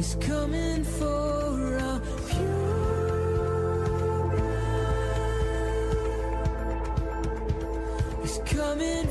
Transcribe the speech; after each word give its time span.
He's 0.00 0.14
coming 0.14 0.82
for 0.82 1.78
our 1.78 2.00
coming 8.46 9.06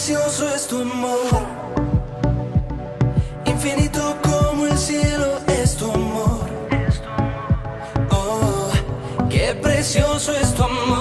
precioso 0.00 0.48
es 0.54 0.66
tu 0.66 0.80
amor. 0.80 1.46
Infinito 3.44 4.16
como 4.22 4.64
el 4.64 4.78
cielo 4.78 5.40
es 5.46 5.76
tu 5.76 5.90
amor. 5.92 6.40
Oh, 8.10 8.70
qué 9.28 9.54
precioso 9.60 10.32
es 10.32 10.54
tu 10.54 10.62
amor. 10.62 10.99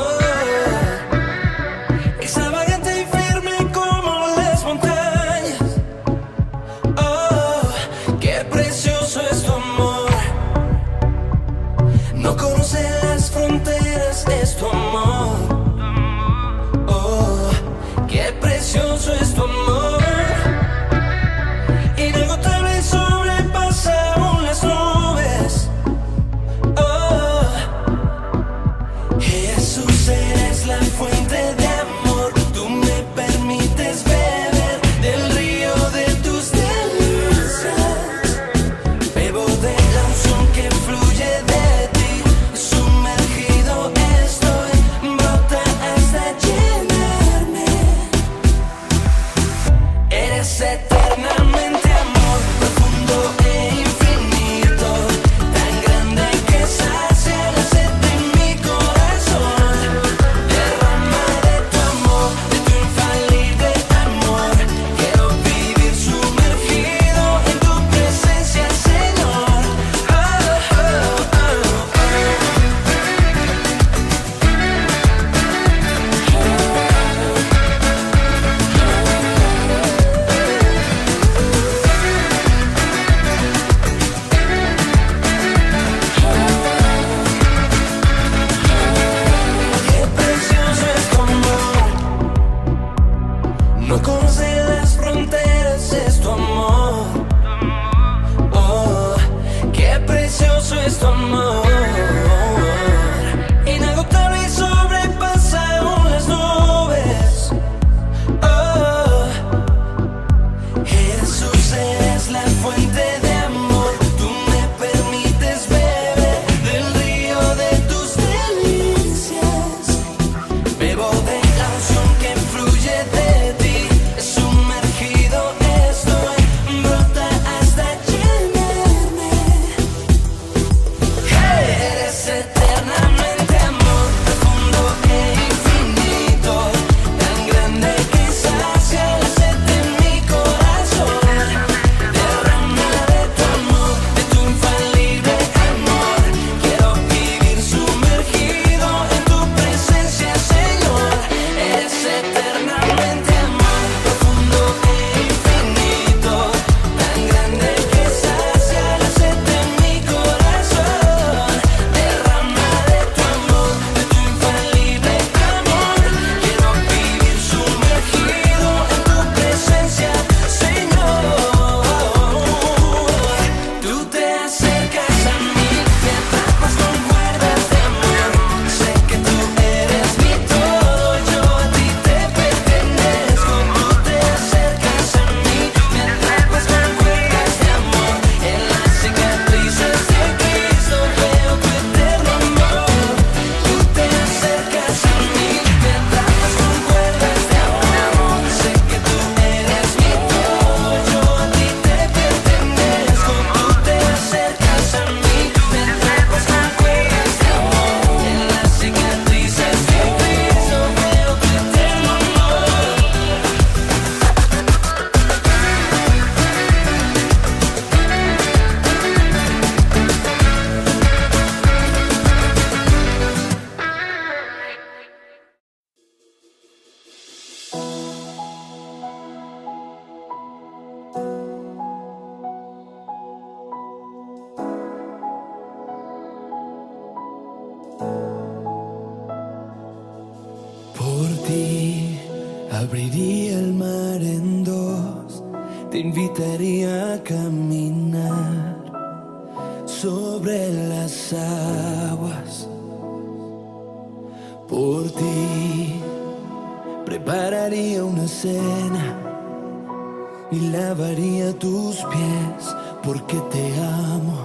Y 260.59 260.69
lavaría 260.71 261.53
tus 261.57 261.95
pies 262.11 262.75
porque 263.03 263.37
te 263.51 263.63
amo. 263.81 264.37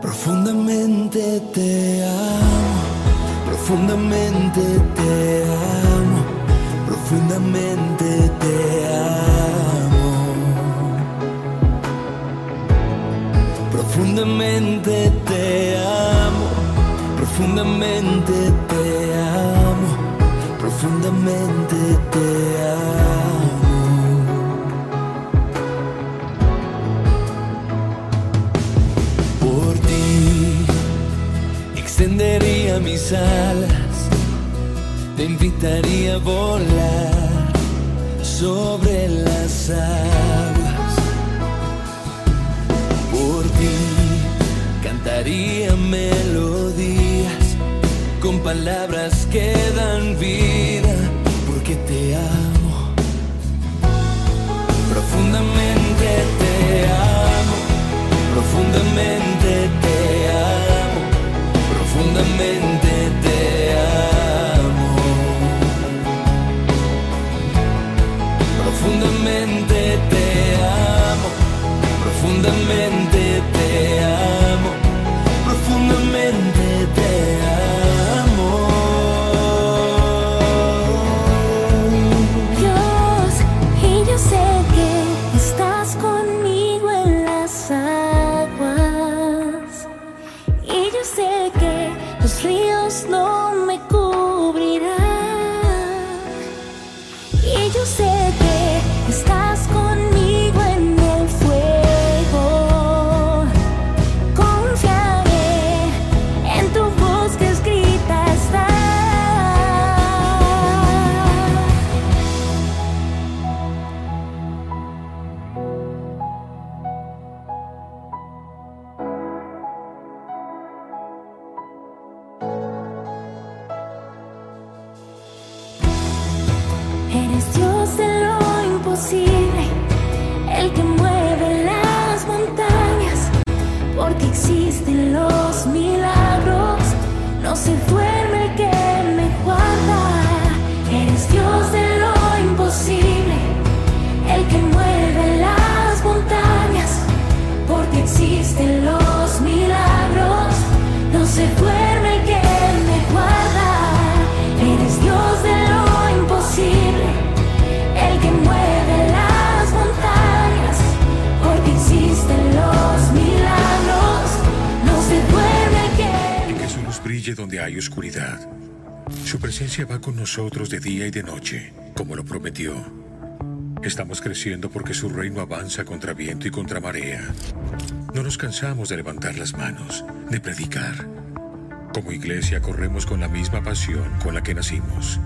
Profundamente 0.00 1.40
te 1.54 2.04
amo, 2.04 2.74
profundamente 3.46 4.62
te 4.98 5.44
amo, 5.96 6.20
profundamente 6.86 8.10
te 8.42 8.56
amo. 8.86 10.04
Profundamente 13.72 15.10
te 15.28 15.76
amo, 15.76 16.46
profundamente 17.16 18.36
te 18.70 18.84
amo, 19.14 19.90
profundamente 20.58 21.76
te 22.12 22.28
amo. 22.62 23.23
Extendería 32.04 32.78
mis 32.80 33.12
alas, 33.12 33.96
te 35.16 35.24
invitaría 35.24 36.16
a 36.16 36.18
volar 36.18 37.52
sobre 38.22 39.08
las 39.08 39.70
aguas. 39.70 40.94
Por 43.10 43.44
ti 43.58 43.76
cantaría 44.82 45.74
melodías 45.76 47.56
con 48.20 48.38
palabras 48.40 49.26
que 49.32 49.54
dan 49.74 50.18
vida, 50.18 50.94
porque 51.46 51.74
te 51.88 52.16
amo. 52.16 52.92
Profundamente 54.92 56.08
te 56.40 56.86
amo, 56.86 57.56
profundamente 58.34 59.48
te 59.48 59.78
amo, 59.78 59.83
profundamente 62.14 62.44
te 62.44 62.53
hay 167.64 167.78
oscuridad. 167.78 168.40
Su 169.24 169.38
presencia 169.40 169.86
va 169.86 170.00
con 170.00 170.16
nosotros 170.16 170.68
de 170.68 170.80
día 170.80 171.06
y 171.06 171.10
de 171.10 171.22
noche, 171.22 171.72
como 171.94 172.14
lo 172.14 172.24
prometió. 172.24 172.74
Estamos 173.82 174.20
creciendo 174.20 174.70
porque 174.70 174.94
su 174.94 175.08
reino 175.08 175.40
avanza 175.40 175.84
contra 175.84 176.14
viento 176.14 176.46
y 176.46 176.50
contra 176.50 176.80
marea. 176.80 177.22
No 178.14 178.22
nos 178.22 178.38
cansamos 178.38 178.88
de 178.88 178.96
levantar 178.96 179.36
las 179.36 179.54
manos, 179.54 180.04
de 180.30 180.40
predicar. 180.40 181.08
Como 181.92 182.12
iglesia 182.12 182.60
corremos 182.60 183.06
con 183.06 183.20
la 183.20 183.28
misma 183.28 183.62
pasión 183.62 184.10
con 184.22 184.34
la 184.34 184.42
que 184.42 184.54
nacimos. 184.54 185.18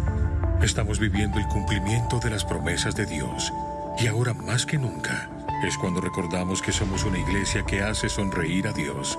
Estamos 0.62 0.98
viviendo 0.98 1.38
el 1.38 1.46
cumplimiento 1.46 2.20
de 2.20 2.30
las 2.30 2.44
promesas 2.44 2.94
de 2.94 3.06
Dios 3.06 3.52
y 3.98 4.06
ahora 4.06 4.34
más 4.34 4.64
que 4.64 4.78
nunca 4.78 5.30
es 5.64 5.76
cuando 5.76 6.00
recordamos 6.00 6.62
que 6.62 6.72
somos 6.72 7.04
una 7.04 7.18
iglesia 7.18 7.64
que 7.64 7.82
hace 7.82 8.08
sonreír 8.08 8.68
a 8.68 8.72
Dios 8.72 9.18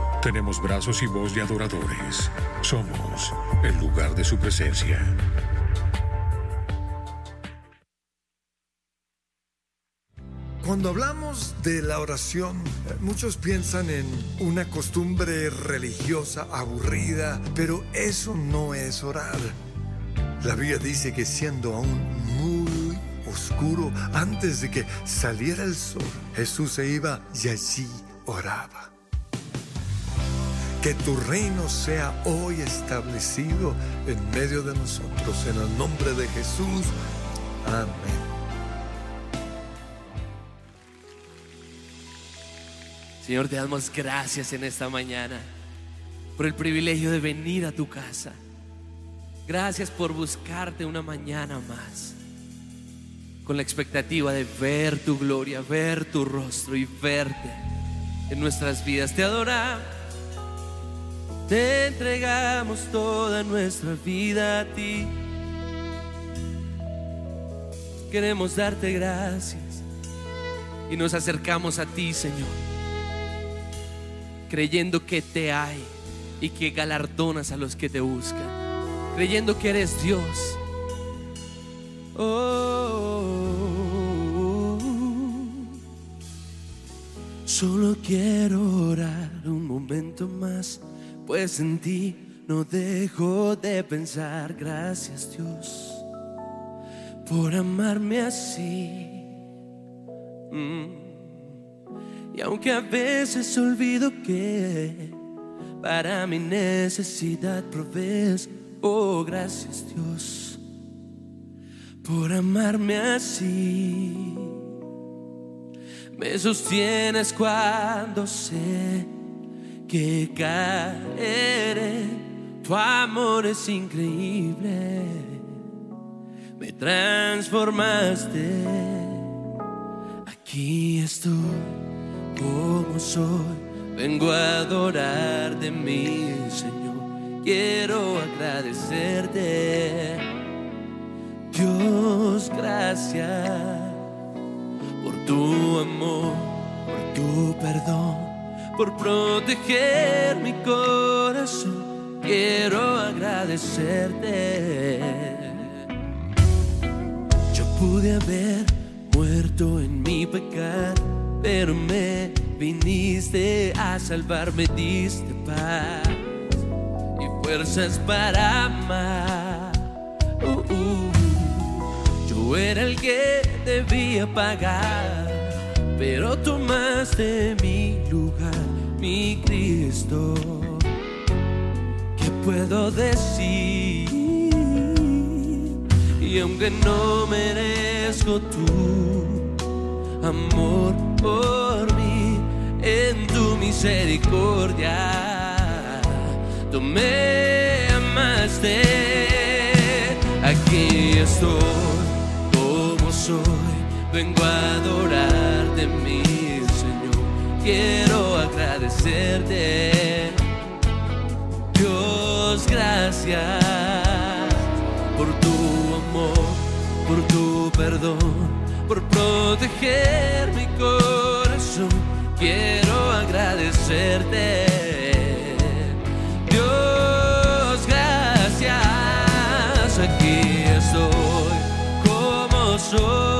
Tenemos 0.21 0.61
brazos 0.61 1.01
y 1.01 1.07
voz 1.07 1.33
de 1.33 1.41
adoradores. 1.41 2.29
Somos 2.61 3.33
el 3.63 3.75
lugar 3.79 4.13
de 4.13 4.23
su 4.23 4.37
presencia. 4.37 4.99
Cuando 10.63 10.89
hablamos 10.89 11.55
de 11.63 11.81
la 11.81 11.99
oración, 11.99 12.57
eh, 12.57 12.95
muchos 12.99 13.37
piensan 13.37 13.89
en 13.89 14.05
una 14.39 14.69
costumbre 14.69 15.49
religiosa 15.49 16.47
aburrida, 16.51 17.41
pero 17.55 17.83
eso 17.93 18.35
no 18.35 18.75
es 18.75 19.03
orar. 19.03 19.39
La 20.43 20.53
Biblia 20.53 20.77
dice 20.77 21.13
que 21.13 21.25
siendo 21.25 21.73
aún 21.73 21.99
muy 22.37 22.95
oscuro, 23.27 23.91
antes 24.13 24.61
de 24.61 24.69
que 24.69 24.85
saliera 25.03 25.63
el 25.63 25.75
sol, 25.75 26.03
Jesús 26.35 26.73
se 26.73 26.87
iba 26.87 27.21
y 27.43 27.47
allí 27.47 27.87
oraba. 28.27 28.90
Que 30.81 30.95
tu 30.95 31.15
reino 31.15 31.69
sea 31.69 32.11
hoy 32.25 32.59
establecido 32.61 33.75
en 34.07 34.31
medio 34.31 34.63
de 34.63 34.73
nosotros, 34.73 35.45
en 35.47 35.61
el 35.61 35.77
nombre 35.77 36.11
de 36.13 36.27
Jesús. 36.29 36.85
Amén. 37.67 38.31
Señor, 43.25 43.47
te 43.47 43.57
damos 43.57 43.91
gracias 43.95 44.53
en 44.53 44.63
esta 44.63 44.89
mañana 44.89 45.39
por 46.35 46.47
el 46.47 46.55
privilegio 46.55 47.11
de 47.11 47.19
venir 47.19 47.65
a 47.67 47.71
tu 47.71 47.87
casa. 47.87 48.33
Gracias 49.47 49.91
por 49.91 50.13
buscarte 50.13 50.85
una 50.85 51.03
mañana 51.03 51.59
más. 51.59 52.15
con 53.43 53.57
la 53.57 53.63
expectativa 53.63 54.31
de 54.31 54.45
ver 54.59 54.99
tu 54.99 55.17
gloria, 55.17 55.61
ver 55.61 56.05
tu 56.05 56.23
rostro 56.25 56.75
y 56.75 56.85
verte 56.85 57.51
en 58.29 58.39
nuestras 58.39 58.85
vidas. 58.85 59.13
Te 59.15 59.23
adoramos, 59.23 59.83
te 61.51 61.87
entregamos 61.87 62.79
toda 62.93 63.43
nuestra 63.43 63.95
vida 64.05 64.61
a 64.61 64.65
ti. 64.73 65.05
Queremos 68.09 68.55
darte 68.55 68.93
gracias 68.93 69.83
y 70.89 70.95
nos 70.95 71.13
acercamos 71.13 71.77
a 71.77 71.85
ti, 71.85 72.13
Señor, 72.13 72.47
creyendo 74.49 75.05
que 75.05 75.21
te 75.21 75.51
hay 75.51 75.83
y 76.39 76.51
que 76.51 76.69
galardonas 76.69 77.51
a 77.51 77.57
los 77.57 77.75
que 77.75 77.89
te 77.89 77.99
buscan, 77.99 78.47
creyendo 79.17 79.59
que 79.59 79.71
eres 79.71 80.01
Dios. 80.01 80.57
Oh, 82.17 82.77
solo 87.43 87.97
quiero 88.01 88.87
orar 88.87 89.31
un 89.43 89.67
momento 89.67 90.29
más, 90.29 90.79
pues 91.25 91.59
en 91.59 91.79
ti 91.79 92.15
no 92.47 92.63
dejo 92.63 93.55
de 93.55 93.83
pensar. 93.83 94.53
Gracias 94.53 95.29
Dios 95.35 96.03
por 97.27 97.55
amarme 97.55 98.21
así. 98.21 99.07
Mm. 100.51 101.01
Y 102.33 102.41
aunque 102.41 102.71
a 102.71 102.81
veces 102.81 103.57
olvido 103.57 104.11
que 104.23 105.13
para 105.81 106.25
mi 106.27 106.39
necesidad 106.39 107.63
provees, 107.65 108.49
oh 108.81 109.23
gracias 109.23 109.85
Dios 109.93 110.59
por 112.03 112.33
amarme 112.33 112.97
así. 112.97 114.35
Me 116.17 116.37
sostienes 116.37 117.31
cuando 117.33 118.27
sé 118.27 119.07
que 119.91 120.31
caeré, 120.33 122.05
tu 122.63 122.73
amor 122.73 123.45
es 123.45 123.67
increíble 123.67 125.31
me 126.61 126.71
transformaste. 126.71 128.63
Aquí 130.27 130.99
estoy 130.99 131.33
como 132.37 132.99
soy, 132.99 133.57
vengo 133.97 134.31
a 134.31 134.59
adorar 134.59 135.59
de 135.59 135.71
mi 135.71 136.35
Señor. 136.51 137.41
Quiero 137.43 138.19
agradecerte, 138.19 140.19
Dios, 141.51 142.51
gracias 142.55 143.49
por 145.03 145.15
tu 145.25 145.79
amor, 145.79 146.35
por 146.85 147.13
tu 147.15 147.57
perdón, 147.59 148.17
por 148.81 148.97
proteger 148.97 150.35
mi 150.37 150.53
corazón. 150.63 152.19
Quiero 152.23 152.97
agradecerte. 152.97 154.99
Yo 157.53 157.63
pude 157.77 158.15
haber 158.15 158.65
muerto 159.13 159.79
en 159.79 160.01
mi 160.01 160.25
pecado, 160.25 161.39
pero 161.43 161.75
me 161.75 162.31
viniste 162.57 163.71
a 163.77 163.99
salvar, 163.99 164.51
me 164.53 164.65
diste 164.65 165.31
paz 165.45 166.01
y 167.19 167.45
fuerzas 167.45 168.01
para 168.07 168.65
amar. 168.65 169.71
Uh, 170.41 170.63
uh. 170.73 171.11
Yo 172.27 172.57
era 172.57 172.81
el 172.81 172.99
que 172.99 173.43
debía 173.63 174.25
pagar, 174.25 175.27
pero 175.99 176.35
tomaste 176.39 177.55
mi 177.61 177.99
lugar, 178.09 178.30
mi 179.01 179.41
Cristo. 179.43 180.35
¿Qué 182.17 182.29
puedo 182.45 182.91
decir? 182.91 184.07
Y 186.21 186.39
aunque 186.39 186.69
no 186.85 187.25
merezco 187.27 188.39
tu 188.39 188.67
amor 190.23 190.93
por 191.21 191.91
mí, 191.95 192.39
en 192.83 193.27
tu 193.27 193.57
misericordia, 193.57 194.95
tú 196.71 196.79
me 196.79 197.87
amaste. 197.93 198.81
Aquí 200.43 201.17
estoy 201.17 201.59
como 202.53 203.11
soy, 203.11 203.75
vengo 204.13 204.43
a 204.43 204.75
adorarte, 204.75 205.87
mi. 205.87 206.30
Quiero 207.63 208.37
agradecerte, 208.37 210.31
Dios, 211.73 212.65
gracias 212.67 213.63
por 215.15 215.27
tu 215.39 215.53
amor, 216.09 216.45
por 217.07 217.21
tu 217.27 217.71
perdón, 217.77 218.17
por 218.87 219.03
proteger 219.03 220.51
mi 220.55 220.65
corazón. 220.79 221.89
Quiero 222.39 223.11
agradecerte. 223.11 224.65
Dios, 226.49 227.85
gracias. 227.87 228.71
Aquí 229.99 230.63
estoy 230.65 231.53
como 232.03 232.79
soy. 232.79 233.31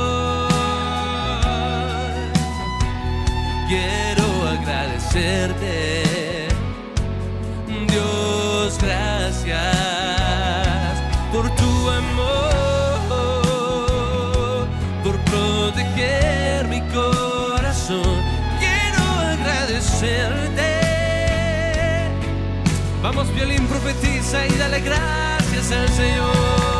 Agradecerte. 5.11 6.47
Dios, 7.87 8.77
gracias 8.81 9.75
por 11.31 11.49
tu 11.55 11.89
amor, 11.89 13.01
por 15.03 15.19
proteger 15.25 16.67
mi 16.67 16.81
corazón. 16.93 18.21
Quiero 18.59 19.03
agradecerte. 19.19 20.71
Vamos, 23.01 23.33
violín, 23.33 23.67
profetiza 23.67 24.45
y 24.47 24.51
dale 24.57 24.79
gracias 24.81 25.71
al 25.71 25.89
Señor. 25.89 26.70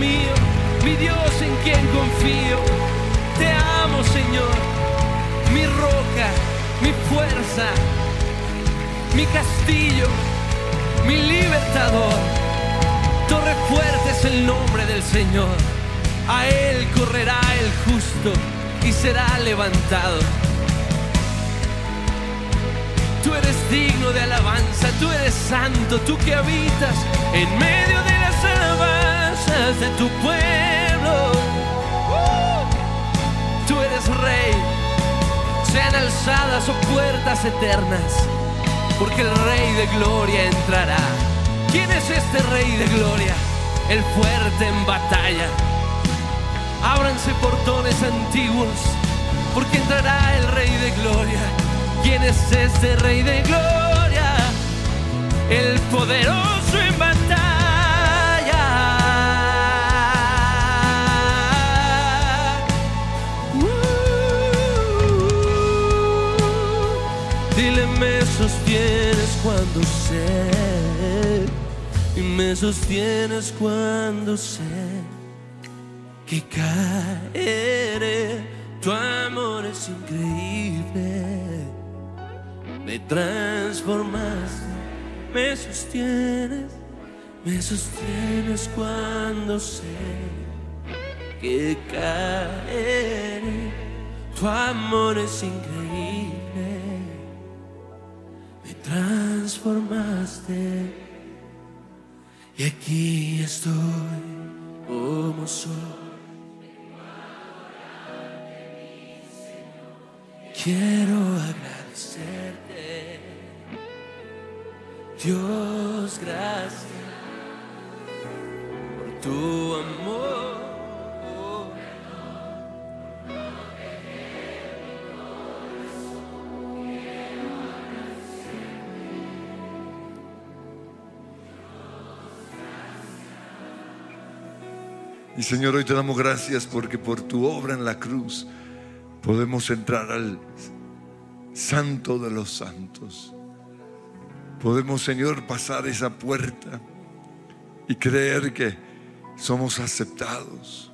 mío, 0.00 0.32
mi 0.82 0.96
Dios 0.96 1.30
en 1.42 1.54
quien 1.62 1.86
confío. 1.88 2.58
Te 3.38 3.48
amo, 3.82 4.02
Señor, 4.02 4.54
mi 5.52 5.64
roca, 5.66 6.28
mi 6.80 6.92
fuerza, 7.08 7.68
mi 9.14 9.26
castillo, 9.26 10.08
mi 11.06 11.16
libertador. 11.16 12.14
Torre 13.28 13.54
fuerte 13.68 14.10
es 14.10 14.24
el 14.24 14.46
nombre 14.46 14.86
del 14.86 15.02
Señor. 15.02 15.54
A 16.28 16.46
Él 16.46 16.88
correrá 16.96 17.40
el 17.60 17.70
justo 17.84 18.32
y 18.86 18.92
será 18.92 19.38
levantado. 19.40 20.20
Tú 23.22 23.34
eres 23.34 23.56
digno 23.70 24.12
de 24.12 24.22
alabanza, 24.22 24.88
tú 24.98 25.10
eres 25.10 25.34
santo, 25.34 26.00
tú 26.06 26.16
que 26.24 26.34
habitas 26.34 26.96
en 27.34 27.58
medio 27.58 27.98
de 28.02 28.18
las 28.18 28.44
alabanzas 28.44 28.99
de 29.50 29.88
tu 29.98 30.08
pueblo. 30.22 31.32
Tú 33.66 33.80
eres 33.80 34.06
rey, 34.18 34.54
sean 35.70 35.94
alzadas 35.94 36.68
o 36.68 36.72
puertas 36.92 37.44
eternas, 37.44 38.28
porque 38.98 39.22
el 39.22 39.34
rey 39.44 39.72
de 39.74 39.86
gloria 39.98 40.44
entrará. 40.44 40.98
¿Quién 41.70 41.90
es 41.90 42.10
este 42.10 42.38
rey 42.50 42.76
de 42.76 42.86
gloria? 42.86 43.34
El 43.88 44.02
fuerte 44.02 44.68
en 44.68 44.86
batalla. 44.86 45.46
Ábranse 46.82 47.32
portones 47.40 47.96
antiguos, 48.02 48.78
porque 49.54 49.76
entrará 49.78 50.36
el 50.38 50.48
rey 50.48 50.70
de 50.70 50.90
gloria. 51.02 51.42
¿Quién 52.02 52.22
es 52.22 52.52
este 52.52 52.96
rey 52.96 53.22
de 53.22 53.42
gloria? 53.42 54.36
El 55.50 55.78
poderoso 55.90 56.78
en 56.78 56.98
batalla. 56.98 57.09
Me 72.50 72.56
sostienes 72.56 73.54
cuando 73.56 74.36
sé 74.36 74.60
que 76.26 76.42
caeré. 76.48 78.44
Tu 78.82 78.90
amor 78.90 79.64
es 79.66 79.88
increíble. 79.88 81.68
Me 82.84 82.98
transformas, 82.98 84.64
me 85.32 85.54
sostienes, 85.54 86.72
me 87.44 87.62
sostienes 87.62 88.68
cuando 88.74 89.60
sé 89.60 89.84
que 91.40 91.78
caeré. 91.88 93.70
Tu 94.36 94.48
amor 94.48 95.18
es 95.18 95.44
increíble. 95.44 96.32
transformaste. 98.82 101.09
Y 102.60 102.64
aquí 102.64 103.42
estoy 103.42 103.72
como 104.86 105.46
soy. 105.46 105.72
Quiero 110.62 111.16
agradecerte. 111.48 113.20
Dios, 115.24 116.20
gracias 116.22 116.84
por 118.98 119.20
tu 119.22 119.76
amor. 119.76 120.69
Y 135.40 135.42
Señor, 135.42 135.74
hoy 135.74 135.86
te 135.86 135.94
damos 135.94 136.18
gracias 136.18 136.66
porque 136.66 136.98
por 136.98 137.22
tu 137.22 137.46
obra 137.46 137.72
en 137.72 137.82
la 137.82 137.98
cruz 137.98 138.46
podemos 139.22 139.70
entrar 139.70 140.12
al 140.12 140.38
santo 141.54 142.18
de 142.18 142.30
los 142.30 142.50
santos. 142.50 143.34
Podemos, 144.60 145.00
Señor, 145.00 145.46
pasar 145.46 145.86
esa 145.86 146.10
puerta 146.10 146.78
y 147.88 147.94
creer 147.94 148.52
que 148.52 148.76
somos 149.38 149.78
aceptados. 149.78 150.92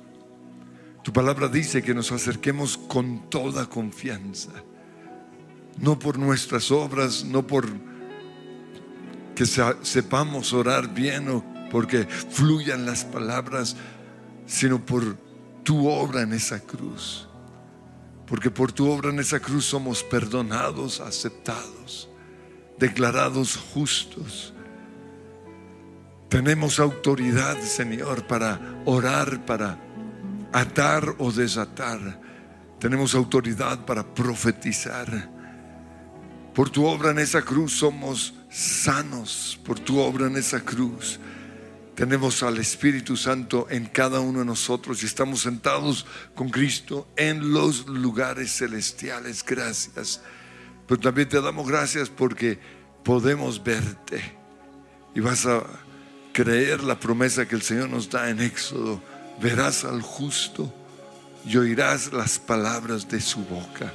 Tu 1.03 1.11
palabra 1.11 1.49
dice 1.49 1.83
que 1.83 1.93
nos 1.93 2.13
acerquemos 2.13 2.77
con 2.77 3.29
toda 3.29 3.65
confianza, 3.65 4.51
no 5.77 5.99
por 5.99 6.17
nuestras 6.17 6.71
obras, 6.71 7.25
no 7.25 7.45
por 7.45 7.65
que 9.35 9.45
se- 9.45 9.75
sepamos 9.81 10.53
orar 10.53 10.93
bien 10.93 11.27
o 11.27 11.43
porque 11.69 12.05
fluyan 12.05 12.85
las 12.85 13.03
palabras, 13.03 13.75
sino 14.47 14.83
por 14.83 15.17
tu 15.63 15.87
obra 15.87 16.21
en 16.21 16.33
esa 16.33 16.59
cruz. 16.59 17.27
Porque 18.25 18.49
por 18.49 18.71
tu 18.71 18.89
obra 18.89 19.09
en 19.11 19.19
esa 19.19 19.39
cruz 19.39 19.65
somos 19.65 20.03
perdonados, 20.03 20.99
aceptados, 20.99 22.09
declarados 22.79 23.55
justos. 23.73 24.53
Tenemos 26.29 26.79
autoridad, 26.79 27.57
Señor, 27.61 28.25
para 28.25 28.59
orar, 28.85 29.45
para 29.45 29.77
atar 30.51 31.15
o 31.19 31.31
desatar. 31.31 32.19
Tenemos 32.79 33.15
autoridad 33.15 33.85
para 33.85 34.03
profetizar. 34.03 35.29
Por 36.53 36.69
tu 36.69 36.85
obra 36.85 37.11
en 37.11 37.19
esa 37.19 37.41
cruz 37.41 37.73
somos 37.73 38.33
sanos. 38.49 39.59
Por 39.63 39.79
tu 39.79 39.99
obra 39.99 40.27
en 40.27 40.35
esa 40.35 40.59
cruz 40.59 41.19
tenemos 41.97 42.43
al 42.43 42.59
Espíritu 42.59 43.17
Santo 43.17 43.65
en 43.71 43.87
cada 43.87 44.19
uno 44.19 44.39
de 44.39 44.45
nosotros 44.45 45.01
y 45.01 45.07
estamos 45.07 45.41
sentados 45.41 46.05
con 46.35 46.51
Cristo 46.51 47.07
en 47.17 47.51
los 47.51 47.87
lugares 47.87 48.55
celestiales. 48.55 49.43
Gracias. 49.43 50.21
Pero 50.87 50.99
también 51.01 51.27
te 51.27 51.41
damos 51.41 51.67
gracias 51.67 52.11
porque 52.11 52.59
podemos 53.03 53.63
verte 53.63 54.21
y 55.15 55.21
vas 55.21 55.47
a 55.47 55.63
creer 56.33 56.83
la 56.83 56.99
promesa 56.99 57.47
que 57.47 57.55
el 57.55 57.63
Señor 57.63 57.89
nos 57.89 58.11
da 58.11 58.29
en 58.29 58.41
Éxodo. 58.41 59.01
Verás 59.41 59.83
al 59.83 60.03
justo 60.03 60.71
y 61.47 61.57
oirás 61.57 62.13
las 62.13 62.37
palabras 62.37 63.09
de 63.09 63.19
su 63.19 63.39
boca. 63.39 63.91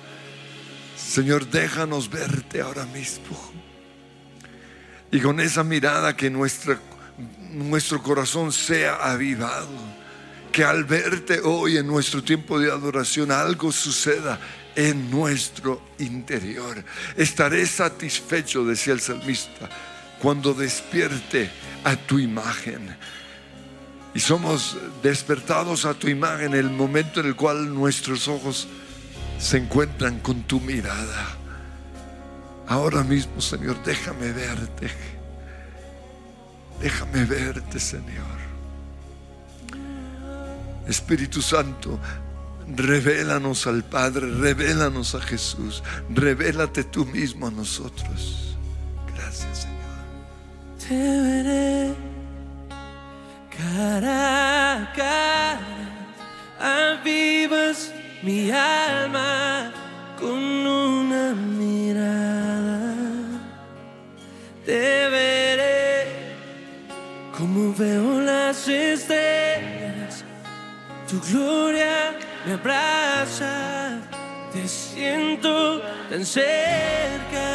Señor, 0.97 1.49
déjanos 1.49 2.11
verte 2.11 2.63
ahora 2.63 2.85
mismo. 2.87 3.39
Y 5.13 5.21
con 5.21 5.39
esa 5.39 5.63
mirada 5.63 6.17
que 6.17 6.31
nuestra, 6.31 6.81
nuestro 7.53 8.03
corazón 8.03 8.53
sea 8.53 8.97
avivado. 8.97 9.69
Que 10.51 10.65
al 10.65 10.85
verte 10.85 11.41
hoy 11.41 11.79
en 11.79 11.87
nuestro 11.87 12.23
tiempo 12.23 12.59
de 12.59 12.71
adoración 12.71 13.31
algo 13.31 13.73
suceda 13.73 14.39
en 14.75 15.11
nuestro 15.11 15.83
interior. 15.99 16.85
Estaré 17.17 17.67
satisfecho, 17.67 18.65
decía 18.65 18.93
el 18.93 19.01
salmista, 19.01 19.69
cuando 20.21 20.53
despierte 20.53 21.51
a 21.85 21.97
tu 21.97 22.19
imagen. 22.19 22.97
Y 24.15 24.21
somos 24.21 24.77
despertados 25.03 25.87
a 25.87 25.95
tu 25.95 26.09
imagen 26.09 26.53
en 26.53 26.67
el 26.67 26.71
momento 26.71 27.21
en 27.21 27.27
el 27.27 27.37
cual 27.37 27.75
nuestros 27.75 28.29
ojos 28.29 28.69
se 29.39 29.57
encuentran 29.57 30.21
con 30.21 30.43
tu 30.43 30.61
mirada. 30.61 31.39
Ahora 32.69 33.03
mismo, 33.03 33.41
Señor, 33.41 33.83
déjame 33.85 34.33
verte. 34.33 34.91
Déjame 36.83 37.25
verte, 37.25 37.79
Señor. 37.79 38.43
Espíritu 40.89 41.41
Santo, 41.41 42.01
revélanos 42.77 43.69
al 43.69 43.85
Padre, 43.85 44.27
revélanos 44.27 45.15
a 45.15 45.21
Jesús, 45.21 45.83
revélate 46.11 46.83
tú 46.83 47.07
mismo 47.07 47.47
a 47.47 47.51
nosotros. 47.53 48.57
Gracias, 49.15 49.59
Señor. 49.59 49.79
Te 50.89 51.21
veré 51.23 51.95
cara 53.57 54.73
a 54.75 54.93
cara, 54.93 55.69
avivas 56.99 57.93
mi 58.25 58.51
alma 58.51 59.73
con 60.19 60.35
una 60.35 61.33
mirada. 61.33 62.95
Te 64.67 65.09
veré 65.09 65.72
como 67.43 67.75
veo 67.75 68.21
las 68.21 68.69
estrellas, 68.69 70.25
tu 71.09 71.21
gloria 71.29 72.17
me 72.47 72.53
abraza, 72.53 73.99
te 74.53 74.69
siento 74.69 75.83
tan 76.09 76.25
cerca. 76.25 77.49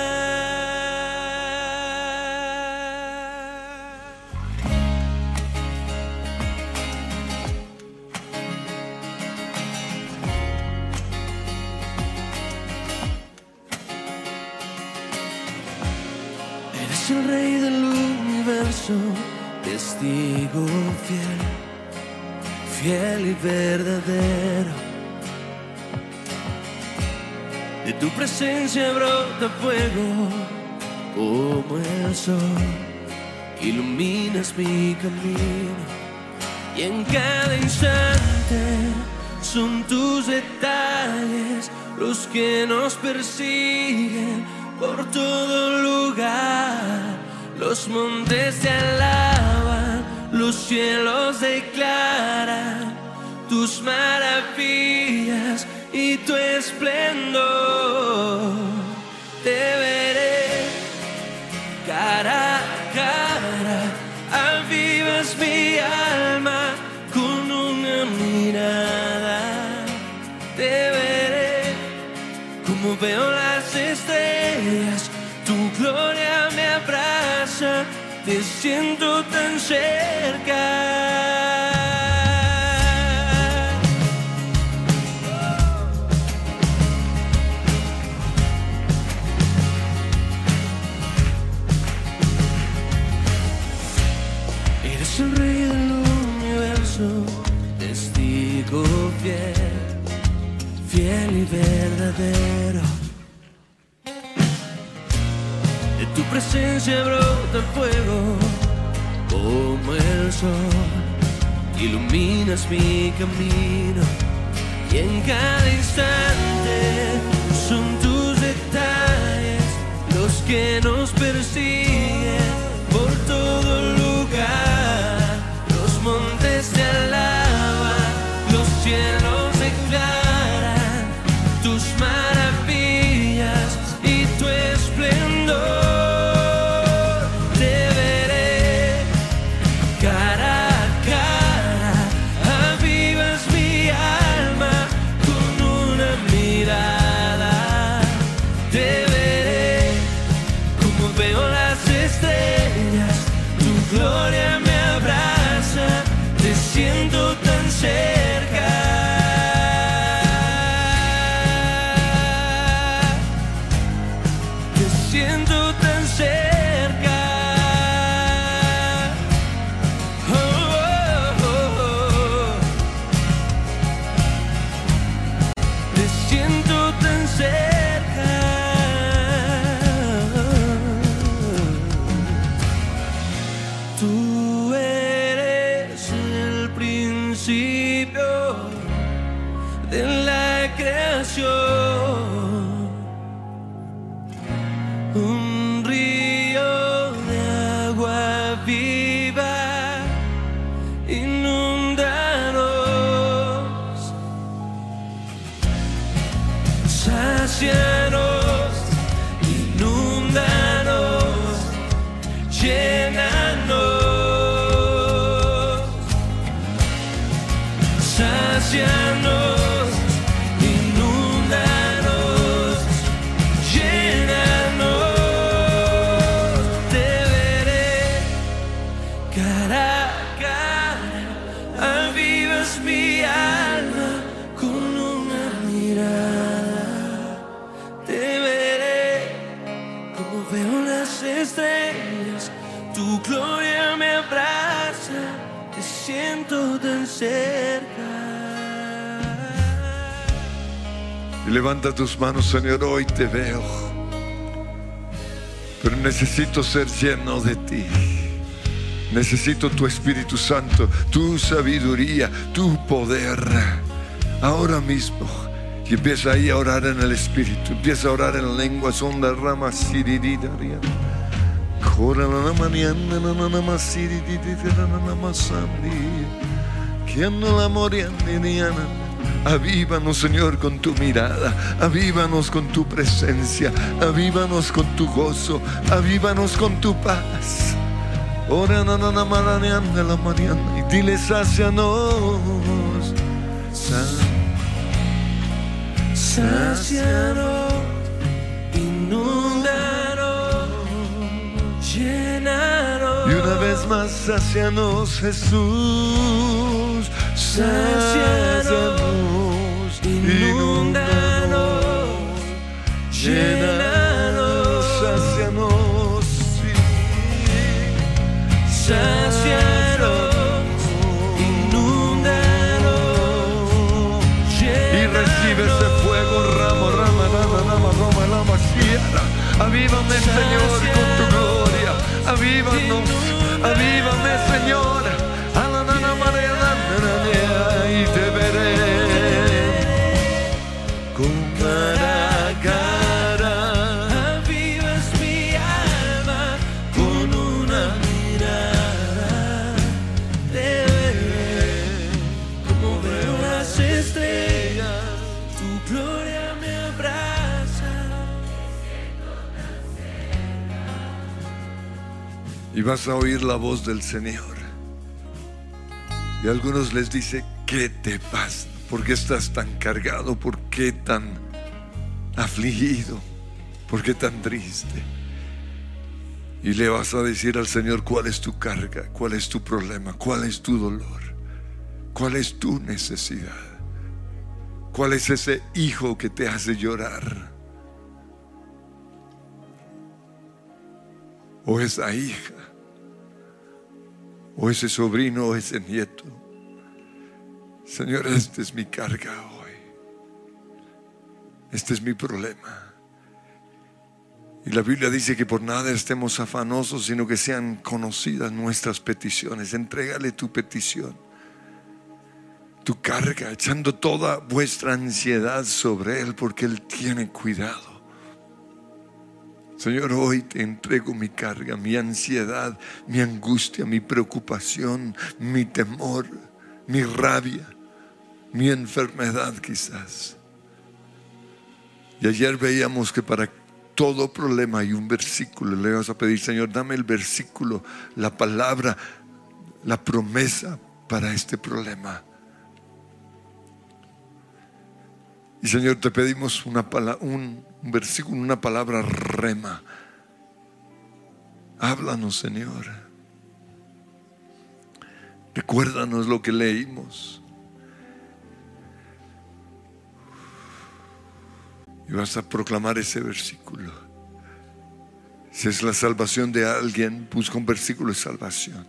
Eres 16.74 17.10
el 17.10 17.28
rey 17.30 17.54
del 17.54 17.84
universo, 17.86 18.96
testigo 19.78 20.66
fiel, 21.06 21.42
fiel 22.78 23.28
y 23.28 23.36
verdadero. 23.44 24.72
De 27.86 27.94
tu 27.94 28.10
presencia 28.10 28.92
brota 28.94 29.50
fuego 29.62 30.30
como 31.16 31.78
el 31.78 32.16
sol, 32.16 32.64
iluminas 33.62 34.52
mi 34.58 34.96
camino 34.96 35.84
y 36.76 36.82
en 36.82 37.04
cada 37.04 37.56
instante 37.56 38.62
son 39.44 39.84
tus 39.84 40.26
detalles 40.26 41.70
los 42.00 42.26
que 42.34 42.66
nos 42.68 42.96
persiguen 42.96 44.44
por 44.80 45.06
todo 45.12 45.84
lugar. 45.84 47.27
Los 47.60 47.88
montes 47.88 48.60
te 48.60 48.70
alaban, 48.70 50.06
los 50.32 50.56
cielos 50.56 51.42
declaran 51.42 52.96
tus 53.50 53.82
maravillas 53.82 55.66
y 55.92 56.18
tu 56.18 56.36
esplendor. 56.36 57.38
Cerca. 79.68 80.64
Eres 94.86 95.20
el 95.20 95.36
rey 95.36 95.62
del 95.64 95.92
universo, 96.38 97.26
testigo 97.78 98.84
fiel, 99.22 99.54
fiel 100.88 101.38
y 101.38 101.46
verdadero. 101.46 102.82
De 106.00 106.06
tu 106.16 106.22
presencia 106.32 107.04
brota 107.04 107.62
fuego 107.74 108.47
como 109.30 109.94
el 109.94 110.32
sol. 110.32 110.98
Iluminas 111.80 112.68
mi 112.70 113.14
camino 113.20 114.02
y 114.92 114.98
en 114.98 115.22
cada 115.22 115.70
instante 115.70 116.78
son 117.68 117.84
tus 118.02 118.42
detalles 118.42 119.64
los 120.16 120.32
que 120.48 120.80
nos 120.84 121.12
persiguen 121.12 122.48
por 122.92 123.12
todo 123.28 123.82
lugar. 123.94 125.20
Los 125.70 126.02
montes 126.02 126.70
te 126.70 126.84
alaban, 126.84 128.12
los 128.52 128.68
cielos 128.84 129.60
declaran 129.60 130.27
tus 251.98 252.20
manos, 252.20 252.46
Señor, 252.46 252.84
hoy 252.84 253.06
te 253.06 253.26
veo. 253.26 253.60
Pero 255.82 255.96
necesito 255.98 256.62
ser 256.62 256.86
lleno 256.86 257.42
de 257.42 257.56
ti. 257.56 257.86
Necesito 259.12 259.68
tu 259.72 259.88
Espíritu 259.88 260.38
Santo, 260.38 260.88
tu 261.10 261.40
sabiduría, 261.40 262.30
tu 262.54 262.78
poder. 262.86 263.40
Ahora 264.44 264.80
mismo. 264.80 265.28
Y 265.90 265.96
empieza 265.96 266.34
ahí 266.34 266.52
a 266.52 266.58
orar 266.58 266.86
en 266.86 267.02
el 267.02 267.12
Espíritu. 267.14 267.72
Empieza 267.72 268.10
a 268.10 268.12
orar 268.12 268.36
en 268.36 268.58
lenguas, 268.58 269.02
onda, 269.02 269.34
rama, 269.34 269.72
siririda, 269.72 270.52
Cora 271.96 272.28
la 272.28 272.54
maniana, 272.54 273.20
na 273.20 273.34
na 273.34 273.50
na 273.50 273.62
ma 273.62 273.80
siririda, 273.80 274.72
na 274.78 275.00
na 275.00 275.16
ma 275.16 275.34
sandi. 275.34 276.28
Quien 277.08 277.42
la. 277.42 279.07
Avívanos, 279.46 280.18
Señor, 280.18 280.58
con 280.58 280.80
tu 280.80 280.94
mirada. 280.96 281.54
Avívanos 281.80 282.52
con 282.52 282.68
tu 282.68 282.86
presencia. 282.86 283.72
Avívanos 284.02 284.72
con 284.72 284.86
tu 284.96 285.08
gozo. 285.08 285.62
Avívanos 285.92 286.58
con 286.58 286.80
tu 286.82 286.96
paz. 287.02 287.76
Ora 288.50 288.84
na 288.84 288.98
na 288.98 289.26
maraniana, 289.26 290.04
la 290.04 290.16
mariana. 290.16 290.80
Y 290.80 290.84
dile, 290.92 291.18
sácianos. 291.18 292.40
Sácianos, 296.14 297.74
inúndanos, 298.74 300.68
llénanos. 301.94 303.30
Y 303.30 303.34
una 303.34 303.56
vez 303.56 303.88
más, 303.88 304.12
sácianos, 304.12 305.20
Jesús. 305.20 306.97
Sácianos, 307.58 309.02
inúndanos, 310.04 311.58
Llénanos, 313.12 314.86
sácianos, 315.02 316.26
sí. 316.54 316.70
Inúndanos, 322.38 322.94
Y 324.62 325.08
recibe 325.08 325.64
ese 325.66 325.88
fuego, 326.04 326.36
ramo, 326.60 326.86
rama, 326.92 327.26
rama, 327.34 327.60
rama, 327.68 327.90
rama, 328.00 328.24
rama, 328.36 328.56
sierra. 328.70 329.24
Avívame, 329.66 330.18
Señor, 330.20 330.80
con 330.94 331.08
tu 331.18 331.26
gloria. 331.34 331.92
Avívanos, 332.28 333.10
avívame, 333.64 334.34
Señor. 334.52 335.27
Vas 362.88 363.06
a 363.10 363.16
oír 363.16 363.44
la 363.44 363.58
voz 363.58 363.86
del 363.86 364.02
Señor. 364.02 364.56
Y 366.42 366.48
a 366.48 366.52
algunos 366.52 366.94
les 366.94 367.10
dice, 367.10 367.44
¿qué 367.66 367.90
te 367.90 368.18
pasa? 368.18 368.70
¿Por 368.90 369.04
qué 369.04 369.12
estás 369.12 369.52
tan 369.52 369.78
cargado? 369.78 370.40
¿Por 370.40 370.58
qué 370.70 370.94
tan 370.94 371.38
afligido? 372.38 373.20
¿Por 373.90 374.02
qué 374.02 374.14
tan 374.14 374.42
triste? 374.42 375.04
Y 376.64 376.74
le 376.76 376.88
vas 376.88 377.14
a 377.14 377.24
decir 377.24 377.58
al 377.58 377.68
Señor 377.68 378.06
cuál 378.06 378.26
es 378.28 378.40
tu 378.40 378.58
carga, 378.58 379.10
cuál 379.12 379.34
es 379.34 379.50
tu 379.50 379.62
problema, 379.62 380.14
cuál 380.14 380.46
es 380.46 380.62
tu 380.62 380.78
dolor, 380.78 381.22
cuál 382.14 382.38
es 382.38 382.58
tu 382.58 382.80
necesidad, 382.80 383.80
cuál 384.94 385.12
es 385.12 385.30
ese 385.30 385.62
hijo 385.76 386.18
que 386.18 386.30
te 386.30 386.48
hace 386.48 386.78
llorar. 386.78 387.52
O 391.66 391.82
esa 391.82 392.14
hija, 392.14 392.57
o 394.58 394.70
ese 394.70 394.90
sobrino, 394.90 395.48
o 395.48 395.56
ese 395.56 395.80
nieto. 395.80 396.26
Señor, 397.86 398.28
esta 398.28 398.62
es 398.62 398.74
mi 398.74 398.86
carga 398.86 399.32
hoy. 399.54 399.72
Este 401.72 401.94
es 401.94 402.02
mi 402.02 402.14
problema. 402.14 402.88
Y 404.66 404.72
la 404.72 404.82
Biblia 404.82 405.10
dice 405.10 405.38
que 405.38 405.46
por 405.46 405.62
nada 405.62 405.92
estemos 405.92 406.42
afanosos, 406.42 407.06
sino 407.06 407.26
que 407.26 407.38
sean 407.38 407.78
conocidas 407.78 408.52
nuestras 408.52 409.00
peticiones. 409.00 409.74
Entrégale 409.74 410.34
tu 410.34 410.52
petición, 410.52 411.16
tu 412.84 413.00
carga, 413.00 413.52
echando 413.52 413.96
toda 413.96 414.40
vuestra 414.40 414.94
ansiedad 414.94 415.64
sobre 415.64 416.20
Él, 416.20 416.36
porque 416.36 416.66
Él 416.66 416.82
tiene 416.82 417.30
cuidado. 417.30 417.87
Señor, 419.78 420.12
hoy 420.14 420.42
te 420.42 420.64
entrego 420.64 421.14
mi 421.14 421.30
carga, 421.30 421.78
mi 421.78 421.96
ansiedad, 421.96 422.78
mi 423.08 423.22
angustia, 423.22 423.86
mi 423.86 424.00
preocupación, 424.00 425.16
mi 425.40 425.66
temor, 425.66 426.26
mi 426.88 427.04
rabia, 427.04 427.68
mi 428.54 428.70
enfermedad 428.70 429.54
quizás. 429.60 430.36
Y 432.20 432.28
ayer 432.28 432.58
veíamos 432.58 433.14
que 433.14 433.22
para 433.22 433.48
todo 433.94 434.34
problema 434.34 434.80
hay 434.80 434.94
un 434.94 435.08
versículo. 435.08 435.76
Le 435.76 435.94
vas 435.94 436.10
a 436.10 436.18
pedir, 436.18 436.40
Señor, 436.40 436.72
dame 436.72 436.96
el 436.96 437.04
versículo, 437.04 437.84
la 438.16 438.36
palabra, 438.36 438.98
la 439.84 440.04
promesa 440.04 440.80
para 441.08 441.32
este 441.34 441.56
problema. 441.60 442.24
Y 445.62 445.68
Señor, 445.68 445.98
te 445.98 446.10
pedimos 446.10 446.66
una 446.66 446.90
pala- 446.90 447.18
un, 447.22 447.64
un 447.84 447.92
versículo, 447.92 448.42
una 448.42 448.60
palabra 448.60 449.02
rema. 449.02 449.82
Háblanos, 451.80 452.38
Señor. 452.38 452.86
Recuérdanos 455.54 456.28
lo 456.28 456.42
que 456.42 456.52
leímos. 456.52 457.42
Y 462.08 462.14
vas 462.14 462.38
a 462.38 462.48
proclamar 462.48 462.98
ese 462.98 463.20
versículo. 463.20 463.92
Si 465.52 465.68
es 465.68 465.82
la 465.82 465.94
salvación 465.94 466.52
de 466.52 466.70
alguien, 466.70 467.28
busca 467.32 467.58
un 467.58 467.66
versículo 467.66 468.14
de 468.14 468.20
salvación. 468.20 468.88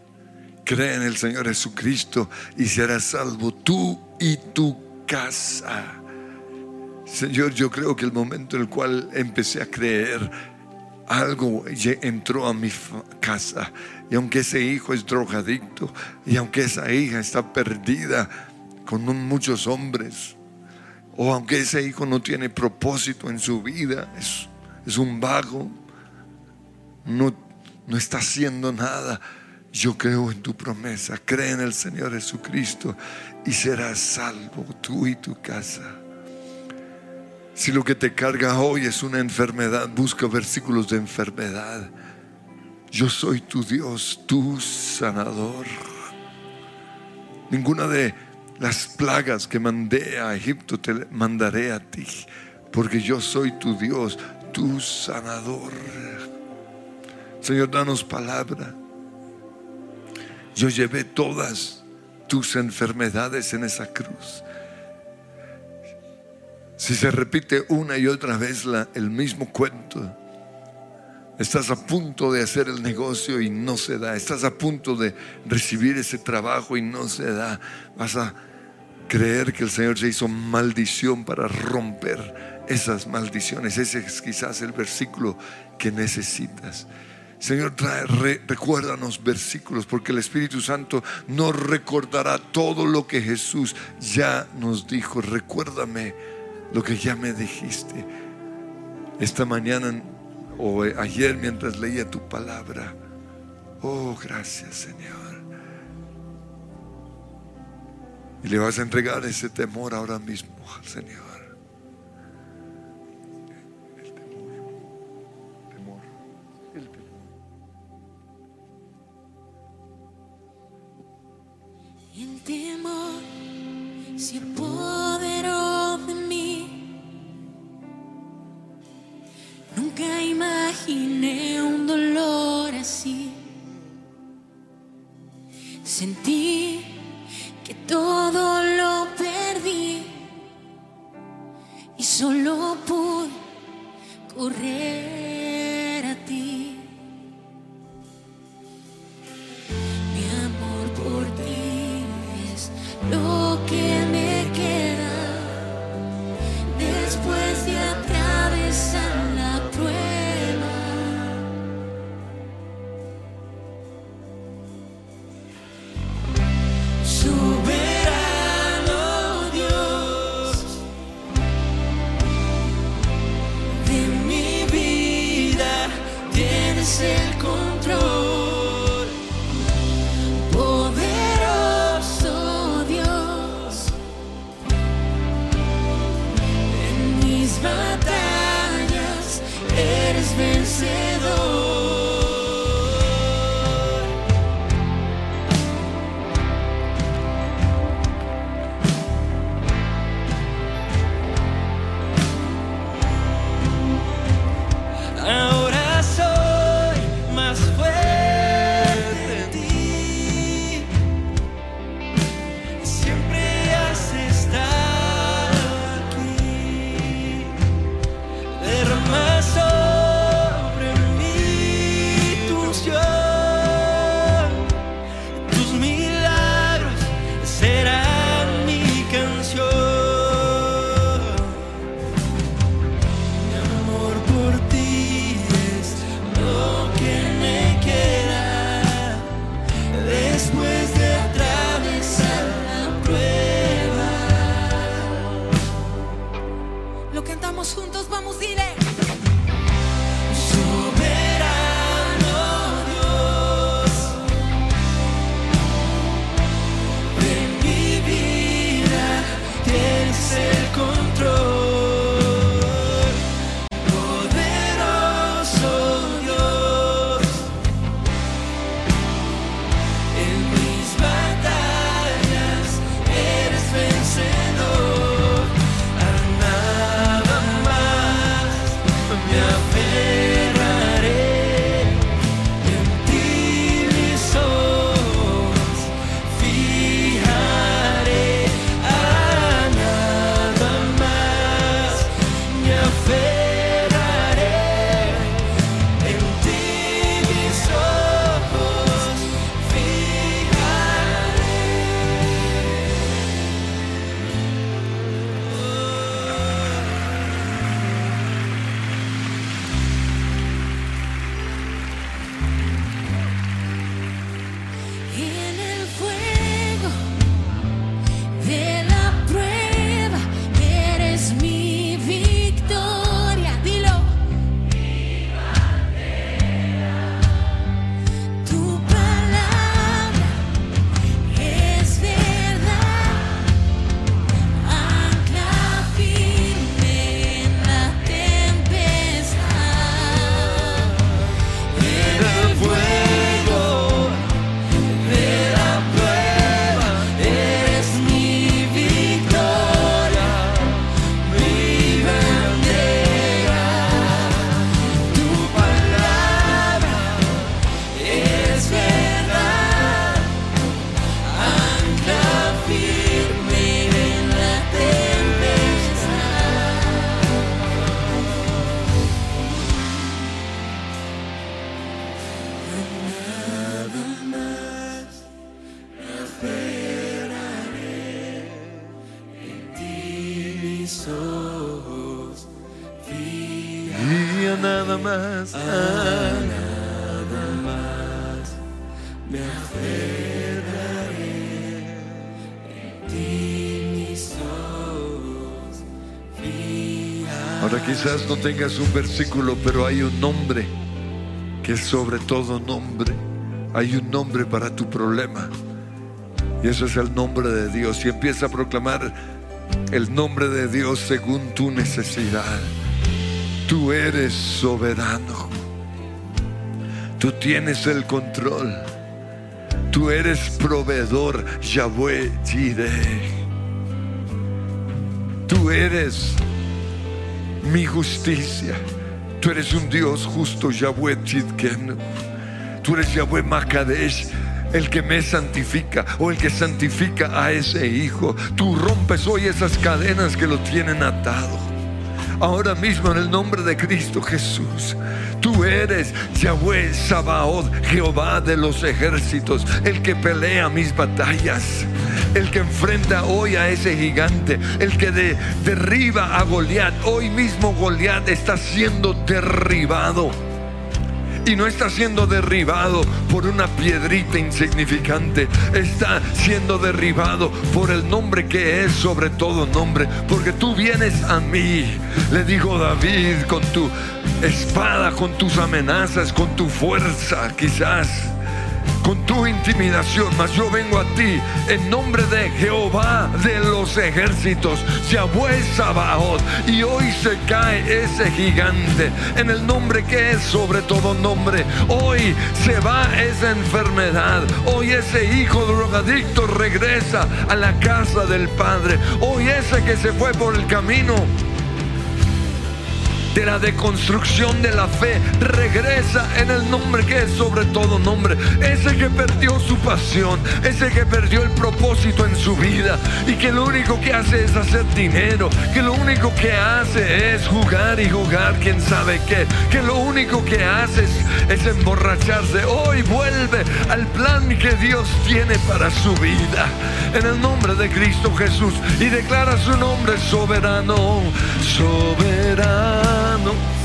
Cree 0.64 0.94
en 0.94 1.02
el 1.02 1.16
Señor 1.16 1.46
Jesucristo 1.46 2.28
y 2.56 2.66
serás 2.66 3.04
salvo 3.04 3.54
tú 3.54 3.98
y 4.20 4.36
tu 4.36 5.04
casa. 5.06 6.02
Señor, 7.10 7.54
yo 7.54 7.70
creo 7.70 7.96
que 7.96 8.04
el 8.04 8.12
momento 8.12 8.56
en 8.56 8.62
el 8.62 8.68
cual 8.68 9.08
empecé 9.14 9.62
a 9.62 9.66
creer, 9.66 10.30
algo 11.08 11.64
entró 11.66 12.46
a 12.46 12.52
mi 12.52 12.70
casa. 13.18 13.72
Y 14.10 14.14
aunque 14.14 14.40
ese 14.40 14.60
hijo 14.60 14.92
es 14.92 15.06
drogadicto, 15.06 15.92
y 16.26 16.36
aunque 16.36 16.62
esa 16.62 16.92
hija 16.92 17.18
está 17.18 17.52
perdida 17.52 18.28
con 18.84 19.04
muchos 19.26 19.66
hombres, 19.66 20.36
o 21.16 21.32
aunque 21.32 21.60
ese 21.60 21.82
hijo 21.82 22.06
no 22.06 22.20
tiene 22.20 22.50
propósito 22.50 23.30
en 23.30 23.38
su 23.38 23.62
vida, 23.62 24.12
es, 24.16 24.46
es 24.86 24.98
un 24.98 25.18
vago, 25.18 25.70
no, 27.06 27.34
no 27.86 27.96
está 27.96 28.18
haciendo 28.18 28.70
nada. 28.70 29.20
Yo 29.72 29.96
creo 29.96 30.30
en 30.30 30.42
tu 30.42 30.54
promesa, 30.54 31.18
cree 31.24 31.52
en 31.52 31.60
el 31.60 31.72
Señor 31.72 32.12
Jesucristo 32.12 32.96
y 33.44 33.52
serás 33.52 33.98
salvo 33.98 34.64
tú 34.80 35.06
y 35.06 35.16
tu 35.16 35.40
casa. 35.40 35.97
Si 37.58 37.72
lo 37.72 37.82
que 37.82 37.96
te 37.96 38.14
carga 38.14 38.60
hoy 38.60 38.84
es 38.84 39.02
una 39.02 39.18
enfermedad, 39.18 39.88
busca 39.88 40.28
versículos 40.28 40.88
de 40.90 40.96
enfermedad. 40.96 41.90
Yo 42.88 43.08
soy 43.08 43.40
tu 43.40 43.64
Dios, 43.64 44.20
tu 44.26 44.60
sanador. 44.60 45.66
Ninguna 47.50 47.88
de 47.88 48.14
las 48.60 48.86
plagas 48.86 49.48
que 49.48 49.58
mandé 49.58 50.20
a 50.20 50.36
Egipto 50.36 50.78
te 50.78 50.94
mandaré 51.10 51.72
a 51.72 51.80
ti, 51.80 52.06
porque 52.70 53.00
yo 53.00 53.20
soy 53.20 53.50
tu 53.58 53.76
Dios, 53.76 54.16
tu 54.52 54.78
sanador. 54.78 55.72
Señor, 57.40 57.72
danos 57.72 58.04
palabra. 58.04 58.72
Yo 60.54 60.68
llevé 60.68 61.02
todas 61.02 61.82
tus 62.28 62.54
enfermedades 62.54 63.52
en 63.52 63.64
esa 63.64 63.92
cruz. 63.92 64.44
Si 66.78 66.94
se 66.94 67.10
repite 67.10 67.64
una 67.68 67.98
y 67.98 68.06
otra 68.06 68.38
vez 68.38 68.64
el 68.94 69.10
mismo 69.10 69.50
cuento, 69.52 70.16
estás 71.36 71.70
a 71.70 71.86
punto 71.86 72.32
de 72.32 72.40
hacer 72.42 72.68
el 72.68 72.82
negocio 72.82 73.40
y 73.40 73.50
no 73.50 73.76
se 73.76 73.98
da, 73.98 74.14
estás 74.14 74.44
a 74.44 74.54
punto 74.54 74.94
de 74.94 75.12
recibir 75.44 75.98
ese 75.98 76.18
trabajo 76.18 76.76
y 76.76 76.82
no 76.82 77.08
se 77.08 77.32
da, 77.32 77.58
vas 77.96 78.14
a 78.14 78.32
creer 79.08 79.52
que 79.52 79.64
el 79.64 79.70
Señor 79.70 79.98
se 79.98 80.06
hizo 80.06 80.28
maldición 80.28 81.24
para 81.24 81.48
romper 81.48 82.64
esas 82.68 83.08
maldiciones. 83.08 83.76
Ese 83.76 83.98
es 83.98 84.22
quizás 84.22 84.62
el 84.62 84.70
versículo 84.70 85.36
que 85.80 85.90
necesitas. 85.90 86.86
Señor, 87.40 87.74
trae, 87.74 88.04
re- 88.06 88.40
recuérdanos 88.46 89.24
versículos, 89.24 89.84
porque 89.84 90.12
el 90.12 90.18
Espíritu 90.18 90.60
Santo 90.60 91.02
nos 91.26 91.58
recordará 91.58 92.38
todo 92.38 92.86
lo 92.86 93.06
que 93.08 93.20
Jesús 93.20 93.74
ya 94.00 94.46
nos 94.60 94.86
dijo. 94.86 95.20
Recuérdame 95.20 96.37
lo 96.72 96.82
que 96.82 96.96
ya 96.96 97.16
me 97.16 97.32
dijiste. 97.32 98.04
Esta 99.20 99.44
mañana 99.44 100.02
o 100.58 100.82
ayer 100.82 101.36
mientras 101.36 101.78
leía 101.78 102.08
tu 102.10 102.20
palabra. 102.28 102.94
Oh, 103.82 104.16
gracias 104.22 104.74
Señor. 104.74 105.28
Y 108.42 108.48
le 108.48 108.58
vas 108.58 108.78
a 108.78 108.82
entregar 108.82 109.24
ese 109.24 109.48
temor 109.48 109.94
ahora 109.94 110.18
mismo 110.18 110.54
al 110.76 110.84
Señor. 110.84 111.28
El 122.16 122.40
temor. 122.42 123.22
Se 124.16 124.38
apoderó 124.38 124.97
imaginé 130.88 131.47
no 398.28 398.36
tengas 398.36 398.78
un 398.78 398.92
versículo, 398.92 399.56
pero 399.64 399.86
hay 399.86 400.02
un 400.02 400.20
nombre 400.20 400.66
que 401.62 401.72
es 401.72 401.80
sobre 401.80 402.18
todo 402.18 402.60
nombre. 402.60 403.14
Hay 403.72 403.96
un 403.96 404.10
nombre 404.10 404.44
para 404.44 404.74
tu 404.76 404.88
problema. 404.90 405.48
Y 406.62 406.68
eso 406.68 406.84
es 406.84 406.96
el 406.96 407.14
nombre 407.14 407.48
de 407.48 407.68
Dios. 407.70 408.04
Y 408.04 408.10
empieza 408.10 408.46
a 408.46 408.48
proclamar 408.50 409.14
el 409.92 410.14
nombre 410.14 410.48
de 410.48 410.68
Dios 410.68 410.98
según 410.98 411.54
tu 411.54 411.70
necesidad. 411.70 412.60
Tú 413.66 413.92
eres 413.92 414.34
soberano. 414.34 415.48
Tú 417.18 417.32
tienes 417.32 417.86
el 417.86 418.04
control. 418.04 418.74
Tú 419.90 420.10
eres 420.10 420.50
proveedor, 420.58 421.46
Yahweh 421.62 422.30
Jireh. 422.44 423.38
Tú 425.46 425.70
eres 425.70 426.34
mi 427.72 427.84
justicia. 427.86 428.74
Tú 429.40 429.50
eres 429.50 429.72
un 429.72 429.88
Dios 429.88 430.26
justo, 430.26 430.70
Yahweh 430.70 431.16
Tzidkenu. 431.16 431.96
Tú 432.82 432.94
eres 432.94 433.12
Yahweh 433.14 433.42
Makadesh, 433.42 434.28
el 434.72 434.90
que 434.90 435.02
me 435.02 435.22
santifica 435.22 436.04
o 436.18 436.30
el 436.30 436.36
que 436.36 436.50
santifica 436.50 437.30
a 437.42 437.52
ese 437.52 437.86
hijo. 437.86 438.34
Tú 438.56 438.74
rompes 438.74 439.26
hoy 439.26 439.46
esas 439.46 439.78
cadenas 439.78 440.36
que 440.36 440.46
lo 440.46 440.58
tienen 440.60 441.02
atado. 441.02 441.58
Ahora 442.40 442.74
mismo 442.74 443.10
en 443.10 443.18
el 443.18 443.30
nombre 443.30 443.62
de 443.62 443.76
Cristo 443.76 444.22
Jesús, 444.22 444.96
tú 445.40 445.64
eres 445.64 446.14
Yahweh 446.40 446.94
Sabaoth, 446.94 447.66
Jehová 447.86 448.40
de 448.40 448.56
los 448.56 448.84
ejércitos, 448.84 449.66
el 449.84 450.02
que 450.02 450.14
pelea 450.14 450.68
mis 450.68 450.94
batallas, 450.94 451.84
el 452.34 452.50
que 452.50 452.60
enfrenta 452.60 453.24
hoy 453.24 453.56
a 453.56 453.68
ese 453.68 453.96
gigante, 453.96 454.58
el 454.80 454.96
que 454.96 455.10
de- 455.10 455.36
derriba 455.64 456.36
a 456.38 456.42
Goliat. 456.44 456.94
Hoy 457.04 457.30
mismo 457.30 457.72
Goliat 457.74 458.28
está 458.28 458.56
siendo 458.56 459.14
derribado. 459.14 460.30
Y 461.46 461.56
no 461.56 461.66
está 461.66 461.88
siendo 461.88 462.26
derribado 462.26 463.00
por 463.30 463.46
una 463.46 463.66
piedrita 463.68 464.38
insignificante. 464.38 465.48
Está 465.72 466.20
siendo 466.34 466.76
derribado 466.76 467.50
por 467.72 467.90
el 467.90 468.06
nombre 468.10 468.46
que 468.46 468.84
es 468.84 468.92
sobre 468.92 469.30
todo 469.30 469.66
nombre. 469.66 470.06
Porque 470.28 470.52
tú 470.52 470.74
vienes 470.74 471.22
a 471.24 471.40
mí, 471.40 471.86
le 472.32 472.44
dijo 472.44 472.76
David, 472.76 473.42
con 473.46 473.62
tu 473.72 473.88
espada, 474.42 475.12
con 475.12 475.38
tus 475.38 475.56
amenazas, 475.56 476.34
con 476.34 476.54
tu 476.54 476.68
fuerza 476.68 477.48
quizás. 477.56 478.08
Con 479.02 479.24
tu 479.26 479.46
intimidación, 479.46 480.28
mas 480.36 480.52
yo 480.52 480.70
vengo 480.70 480.98
a 480.98 481.04
ti 481.14 481.40
en 481.68 481.90
nombre 481.90 482.24
de 482.24 482.50
Jehová 482.50 483.30
de 483.42 483.58
los 483.60 483.96
ejércitos, 483.96 484.84
Yahweh 485.10 485.62
Sabaoth, 485.76 486.42
y 486.66 486.82
hoy 486.82 487.10
se 487.12 487.38
cae 487.46 488.04
ese 488.04 488.30
gigante 488.30 489.10
en 489.36 489.50
el 489.50 489.66
nombre 489.66 490.04
que 490.04 490.32
es 490.32 490.42
sobre 490.42 490.82
todo 490.82 491.14
nombre. 491.14 491.64
Hoy 491.88 492.34
se 492.64 492.78
va 492.80 493.08
esa 493.18 493.50
enfermedad, 493.50 494.42
hoy 494.66 494.90
ese 494.90 495.24
hijo 495.36 495.64
drogadicto 495.64 496.46
regresa 496.46 497.26
a 497.48 497.56
la 497.56 497.72
casa 497.80 498.26
del 498.26 498.48
Padre, 498.50 498.98
hoy 499.20 499.48
ese 499.48 499.82
que 499.84 499.96
se 499.96 500.12
fue 500.12 500.32
por 500.32 500.54
el 500.54 500.66
camino 500.66 501.14
de 503.34 503.46
la 503.46 503.58
deconstrucción 503.58 504.60
de 504.62 504.72
la 504.72 504.86
fe 504.86 505.20
regresa 505.40 506.26
en 506.36 506.50
el 506.50 506.70
nombre 506.70 507.04
que 507.04 507.22
es 507.22 507.30
sobre 507.32 507.64
todo 507.66 507.98
nombre. 507.98 508.36
Ese 508.60 508.96
que 508.96 509.10
perdió 509.10 509.58
su 509.60 509.76
pasión, 509.78 510.40
ese 510.64 510.90
que 510.90 511.06
perdió 511.06 511.42
el 511.42 511.50
propósito 511.50 512.26
en 512.26 512.36
su 512.36 512.56
vida 512.56 512.98
y 513.26 513.34
que 513.34 513.52
lo 513.52 513.64
único 513.64 514.00
que 514.00 514.12
hace 514.12 514.44
es 514.44 514.56
hacer 514.56 514.84
dinero, 514.94 515.48
que 515.72 515.82
lo 515.82 515.92
único 515.94 516.34
que 516.34 516.52
hace 516.52 517.34
es 517.34 517.46
jugar 517.46 518.00
y 518.00 518.08
jugar, 518.08 518.58
quién 518.60 518.80
sabe 518.80 519.20
qué, 519.26 519.46
que 519.70 519.82
lo 519.82 519.96
único 519.96 520.44
que 520.44 520.64
hace 520.64 521.04
es, 521.04 521.10
es 521.48 521.66
emborracharse. 521.66 522.64
Hoy 522.64 523.02
vuelve 523.02 523.64
al 523.88 524.06
plan 524.08 524.48
que 524.58 524.72
Dios 524.76 525.08
tiene 525.26 525.58
para 525.68 525.90
su 525.90 526.14
vida. 526.16 526.66
En 527.14 527.26
el 527.26 527.40
nombre 527.40 527.74
de 527.74 527.88
Cristo 527.88 528.34
Jesús 528.34 528.74
y 529.00 529.06
declara 529.06 529.56
su 529.58 529.76
nombre 529.76 530.18
soberano, 530.18 531.22
soberano. 531.62 533.27
De 533.44 533.77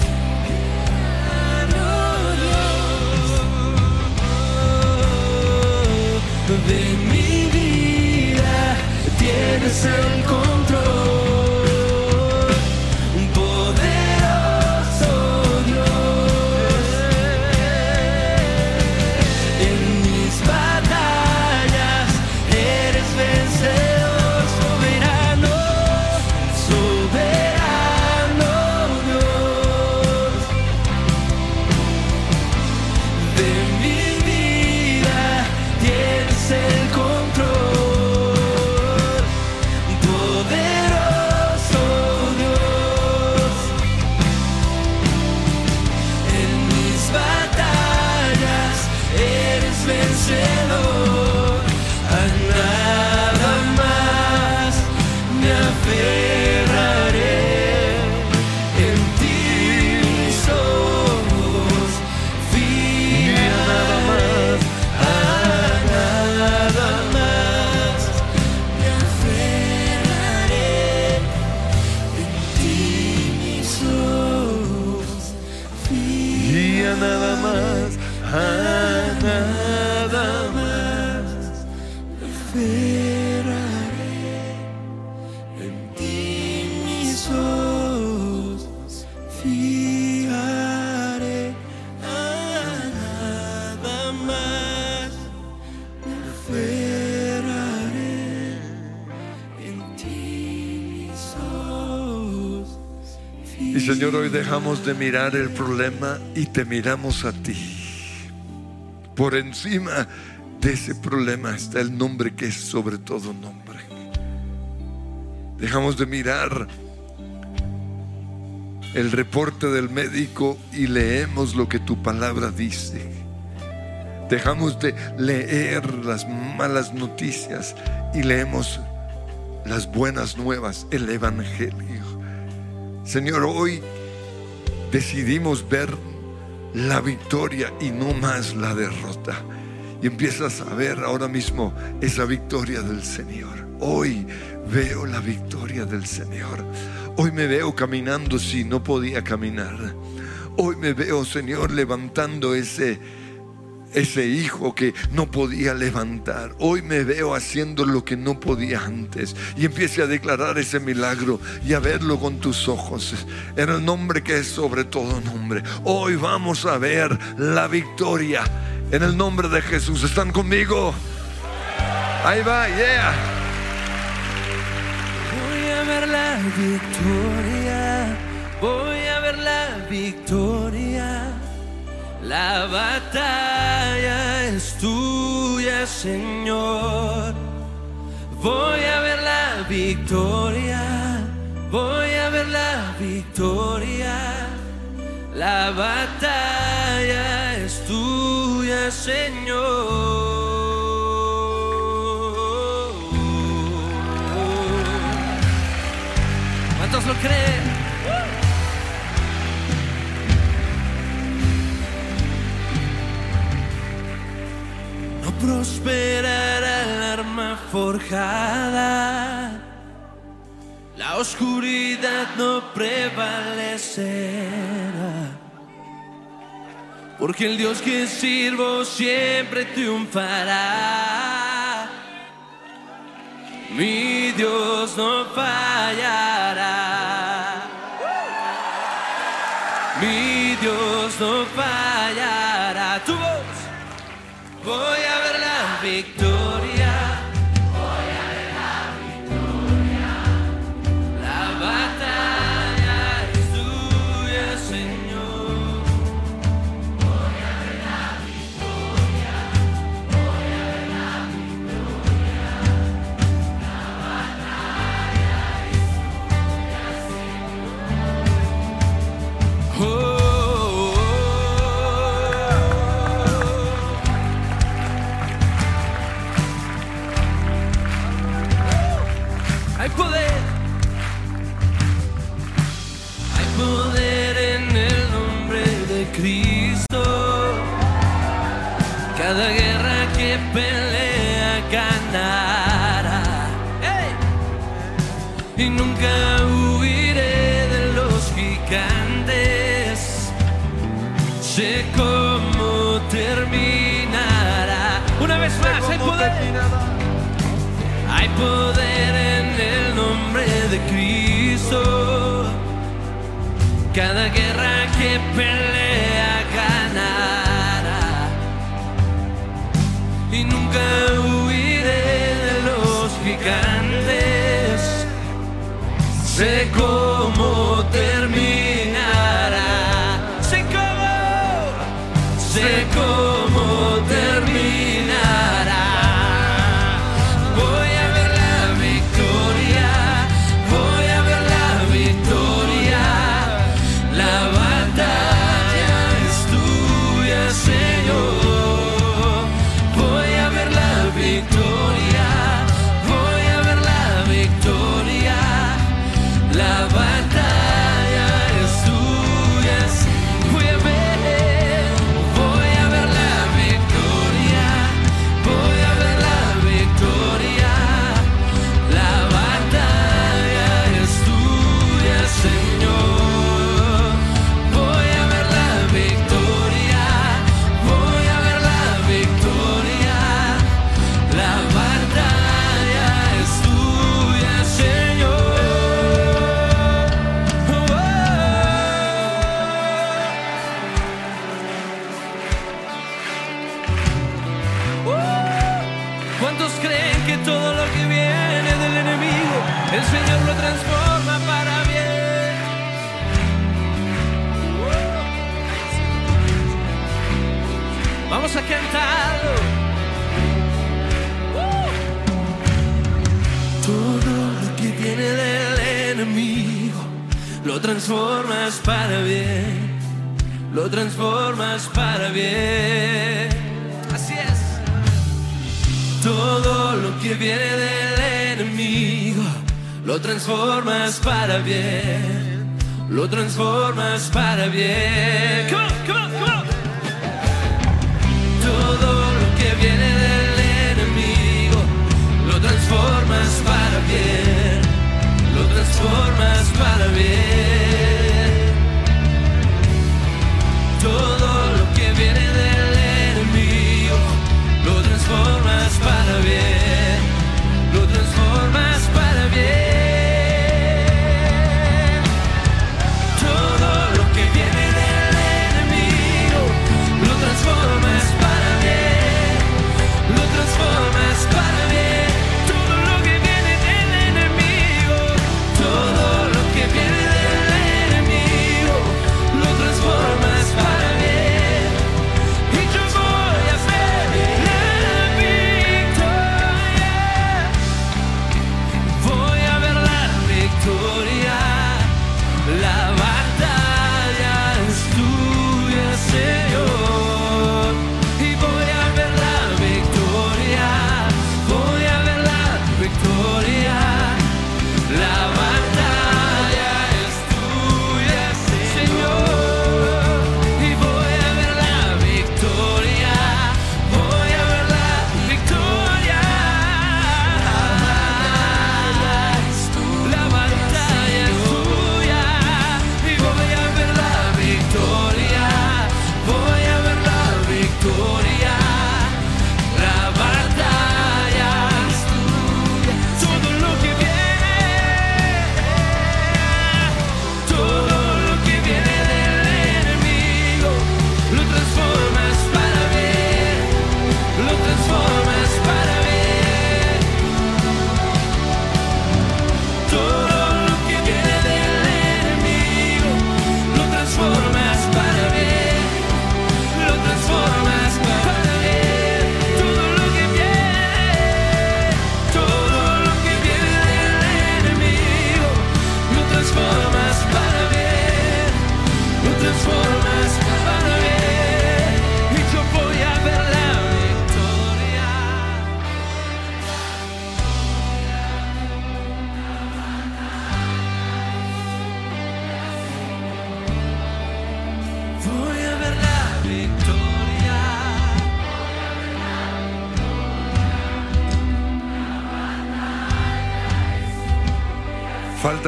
dejamos 104.54 104.86
de 104.86 104.94
mirar 104.94 105.36
el 105.36 105.50
problema 105.50 106.20
y 106.36 106.46
te 106.46 106.64
miramos 106.64 107.26
a 107.26 107.32
ti. 107.32 107.58
Por 109.16 109.34
encima 109.34 110.08
de 110.62 110.74
ese 110.74 110.94
problema 110.94 111.56
está 111.56 111.82
el 111.82 111.98
nombre 111.98 112.36
que 112.36 112.50
es 112.50 112.54
sobre 112.54 113.00
todo 113.00 113.34
nombre. 113.34 113.80
Dejamos 115.58 115.98
de 115.98 116.06
mirar 116.06 116.68
el 118.94 119.12
reporte 119.12 119.72
del 119.72 119.90
médico 119.90 120.56
y 120.72 120.86
leemos 120.86 121.56
lo 121.56 121.68
que 121.68 121.80
tu 121.80 122.04
palabra 122.04 122.52
dice. 122.52 123.10
Dejamos 124.30 124.80
de 124.80 124.94
leer 125.18 126.06
las 126.06 126.28
malas 126.30 126.94
noticias 126.94 127.76
y 128.14 128.22
leemos 128.22 128.80
las 129.66 129.92
buenas 129.92 130.38
nuevas, 130.38 130.86
el 130.92 131.10
Evangelio. 131.10 132.04
Señor, 133.04 133.46
hoy 133.46 133.82
decidimos 134.94 135.68
ver 135.68 135.90
la 136.76 137.02
victoria 137.02 137.74
y 137.82 137.90
no 137.90 138.14
más 138.14 138.56
la 138.56 138.76
derrota. 138.76 139.44
Y 140.04 140.08
empiezas 140.08 140.62
a 140.62 140.76
ver 140.76 141.00
ahora 141.00 141.28
mismo 141.28 141.74
esa 142.00 142.26
victoria 142.26 142.82
del 142.82 143.02
Señor. 143.04 143.68
Hoy 143.80 144.28
veo 144.72 145.08
la 145.08 145.20
victoria 145.20 145.86
del 145.86 146.06
Señor. 146.06 146.64
Hoy 147.18 147.32
me 147.32 147.48
veo 147.48 147.74
caminando 147.74 148.38
si 148.38 148.64
no 148.64 148.84
podía 148.84 149.24
caminar. 149.24 149.96
Hoy 150.58 150.76
me 150.76 150.94
veo, 150.94 151.26
Señor, 151.26 151.72
levantando 151.72 152.54
ese 152.54 153.00
ese 153.94 154.26
hijo 154.26 154.76
que 154.76 154.94
no 155.12 155.30
podía 155.30 155.74
levantar. 155.74 156.56
Hoy 156.60 156.82
me 156.82 157.04
veo 157.04 157.36
haciendo 157.36 157.86
lo 157.86 158.04
que 158.04 158.18
no 158.18 158.40
podía 158.40 158.84
antes. 158.84 159.36
Y 159.58 159.66
empiece 159.66 160.02
a 160.02 160.08
declarar 160.08 160.58
ese 160.58 160.80
milagro 160.80 161.40
y 161.66 161.74
a 161.74 161.80
verlo 161.80 162.20
con 162.20 162.40
tus 162.40 162.68
ojos. 162.68 163.26
En 163.56 163.70
el 163.70 163.84
nombre 163.84 164.24
que 164.24 164.40
es 164.40 164.48
sobre 164.48 164.84
todo 164.84 165.22
nombre. 165.22 165.64
Hoy 165.84 166.16
vamos 166.16 166.66
a 166.66 166.78
ver 166.78 167.18
la 167.38 167.68
victoria. 167.68 168.44
En 168.92 169.04
el 169.04 169.16
nombre 169.18 169.50
de 169.50 169.62
Jesús. 169.62 170.04
¿Están 170.04 170.32
conmigo? 170.32 170.94
Ahí 172.26 172.42
va, 172.42 172.68
yeah. 172.70 173.14
Voy 175.34 175.70
a 175.72 175.84
ver 175.84 176.08
la 176.08 176.38
victoria, 176.58 178.18
voy 178.62 179.08
a 179.08 179.20
ver 179.20 179.38
la 179.40 179.88
victoria. 179.90 180.93
La 182.24 182.68
batalla 182.68 184.46
es 184.46 184.78
tuya, 184.78 185.86
Señor. 185.86 187.34
Voy 188.42 188.80
a 188.80 189.02
ver 189.02 189.22
la 189.22 189.68
victoria, 189.68 191.20
voy 191.70 192.14
a 192.14 192.30
ver 192.30 192.48
la 192.48 192.96
victoria. 192.98 194.16
La 195.36 195.72
batalla 195.72 197.58
es 197.58 197.86
tuya, 197.86 198.90
Señor. 198.90 200.24
¿Cuántos 206.78 207.06
lo 207.06 207.14
creen? 207.16 207.73
Prosperará 215.44 216.84
el 216.84 217.04
arma 217.20 217.60
forjada, 217.70 219.52
la 220.96 221.18
oscuridad 221.18 222.28
no 222.38 222.74
prevalecerá. 222.74 224.04
Porque 227.20 227.46
el 227.46 227.58
Dios 227.58 227.82
que 227.82 228.08
sirvo 228.08 228.86
siempre 228.86 229.66
triunfará. 229.66 230.62
Mi 233.72 234.32
Dios 234.32 234.96
no 234.98 235.26
fallará. 235.26 236.74
Mi 240.02 240.56
Dios 240.62 241.20
no 241.20 241.46
fallará. 241.56 241.83
Cristo. 286.42 287.04
Cada 289.18 289.50
guerra 289.50 290.00
que 290.18 290.38
pelea 290.54 291.62
ganará. 291.72 293.22
¡Hey! 293.82 294.12
Y 295.58 295.70
nunca 295.70 296.14
huiré 296.80 297.68
de 297.74 297.94
los 297.94 298.32
gigantes. 298.36 300.32
Sé 301.42 301.86
cómo 301.96 303.00
terminará. 303.12 305.02
Una 305.22 305.38
vez 305.38 305.54
más, 305.60 305.90
hay 305.90 306.00
poder. 306.00 306.32
Hay 308.10 308.30
poder 308.30 309.16
en 309.36 309.48
el 309.74 309.96
nombre 309.96 310.46
de 310.72 310.80
Cristo. 310.92 311.82
Cada 313.94 314.30
guerra 314.30 314.88
que 314.98 315.20
pelea 315.36 315.83
Nunca 320.54 320.88
huiré 321.26 322.06
de 322.46 322.56
los 322.68 323.12
gigantes. 323.24 324.76
Sé 326.24 326.54
cómo 326.76 327.84
terminará. 327.92 329.72
Sé 330.42 330.60
cómo. 330.72 331.14
Sé 332.38 332.68
cómo. 332.96 333.33
rosa 408.54 408.68
cantado. 408.68 409.52
Uh. 411.56 411.90
Todo 413.86 414.34
lo 414.62 414.76
que 414.76 414.90
tiene 414.90 415.24
del 415.24 415.80
enemigo 416.12 417.02
lo 417.66 417.82
transformas 417.82 418.82
para 418.86 419.22
bien, 419.22 419.98
lo 420.74 420.90
transformas 420.90 421.90
para 421.94 422.30
bien. 422.30 423.50
Así 424.14 424.34
es. 424.34 424.60
Todo 426.24 426.96
lo 426.96 427.20
que 427.22 427.34
viene 427.34 427.78
del 427.78 428.60
enemigo 428.60 429.44
lo 430.06 430.22
transformas 430.22 431.20
para 431.24 431.58
bien, 431.58 432.78
lo 433.10 433.28
transformas 433.30 434.30
para 434.32 434.68
bien. 434.68 436.23
ayer 444.14 444.82
lo 445.56 445.66
transformas 445.68 446.68
para 446.78 447.08
bien. 447.08 448.74
Todo 451.02 451.43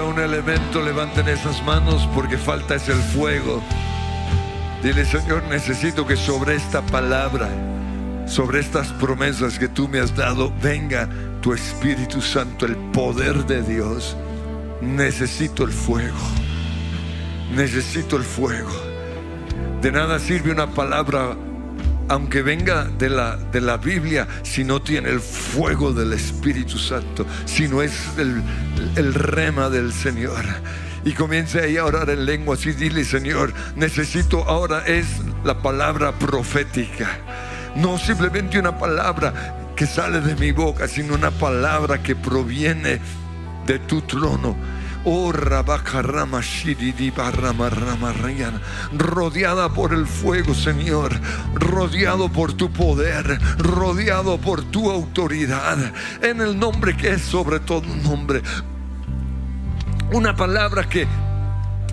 un 0.03 0.19
elemento, 0.19 0.81
levanten 0.81 1.27
esas 1.27 1.63
manos 1.63 2.07
porque 2.13 2.37
falta 2.37 2.75
es 2.75 2.89
el 2.89 2.97
fuego. 2.97 3.61
Dile, 4.83 5.05
Señor, 5.05 5.43
necesito 5.49 6.05
que 6.05 6.15
sobre 6.15 6.55
esta 6.55 6.81
palabra, 6.81 7.49
sobre 8.27 8.59
estas 8.59 8.87
promesas 8.93 9.57
que 9.57 9.67
tú 9.67 9.87
me 9.87 9.99
has 9.99 10.15
dado, 10.15 10.51
venga 10.61 11.07
tu 11.41 11.53
Espíritu 11.53 12.21
Santo, 12.21 12.65
el 12.65 12.75
poder 12.91 13.45
de 13.45 13.61
Dios. 13.61 14.17
Necesito 14.81 15.63
el 15.63 15.71
fuego. 15.71 16.17
Necesito 17.55 18.17
el 18.17 18.23
fuego. 18.23 18.71
De 19.81 19.91
nada 19.91 20.19
sirve 20.19 20.51
una 20.51 20.67
palabra 20.67 21.35
aunque 22.07 22.41
venga 22.41 22.85
de 22.85 23.09
la, 23.09 23.37
de 23.37 23.61
la 23.61 23.77
Biblia, 23.77 24.27
si 24.43 24.63
no 24.63 24.81
tiene 24.81 25.09
el 25.09 25.19
fuego 25.19 25.91
del 25.93 26.13
Espíritu 26.13 26.77
Santo, 26.77 27.25
si 27.45 27.67
no 27.67 27.81
es 27.81 27.93
el, 28.17 28.41
el 28.95 29.13
rema 29.13 29.69
del 29.69 29.91
Señor. 29.91 30.45
Y 31.03 31.13
comience 31.13 31.61
ahí 31.61 31.77
a 31.77 31.85
orar 31.85 32.09
en 32.09 32.25
lenguas 32.25 32.65
y 32.65 32.71
dile, 32.71 33.03
Señor, 33.03 33.53
necesito 33.75 34.43
ahora 34.43 34.85
es 34.87 35.05
la 35.43 35.61
palabra 35.61 36.13
profética. 36.13 37.19
No 37.75 37.97
simplemente 37.97 38.57
una 38.57 38.77
palabra 38.77 39.71
que 39.75 39.85
sale 39.85 40.21
de 40.21 40.35
mi 40.35 40.51
boca, 40.51 40.87
sino 40.87 41.13
una 41.13 41.31
palabra 41.31 42.01
que 42.01 42.15
proviene 42.15 42.99
de 43.67 43.79
tu 43.79 44.01
trono. 44.01 44.55
Rodeada 48.91 49.69
por 49.69 49.93
el 49.93 50.07
fuego, 50.07 50.55
Señor, 50.55 51.13
rodeado 51.53 52.29
por 52.29 52.53
tu 52.53 52.71
poder, 52.71 53.39
rodeado 53.59 54.39
por 54.39 54.63
tu 54.63 54.89
autoridad, 54.89 55.77
en 56.23 56.41
el 56.41 56.57
nombre 56.57 56.97
que 56.97 57.11
es 57.11 57.21
sobre 57.21 57.59
todo 57.59 57.85
nombre. 58.03 58.41
Una 60.11 60.35
palabra 60.35 60.89
que 60.89 61.07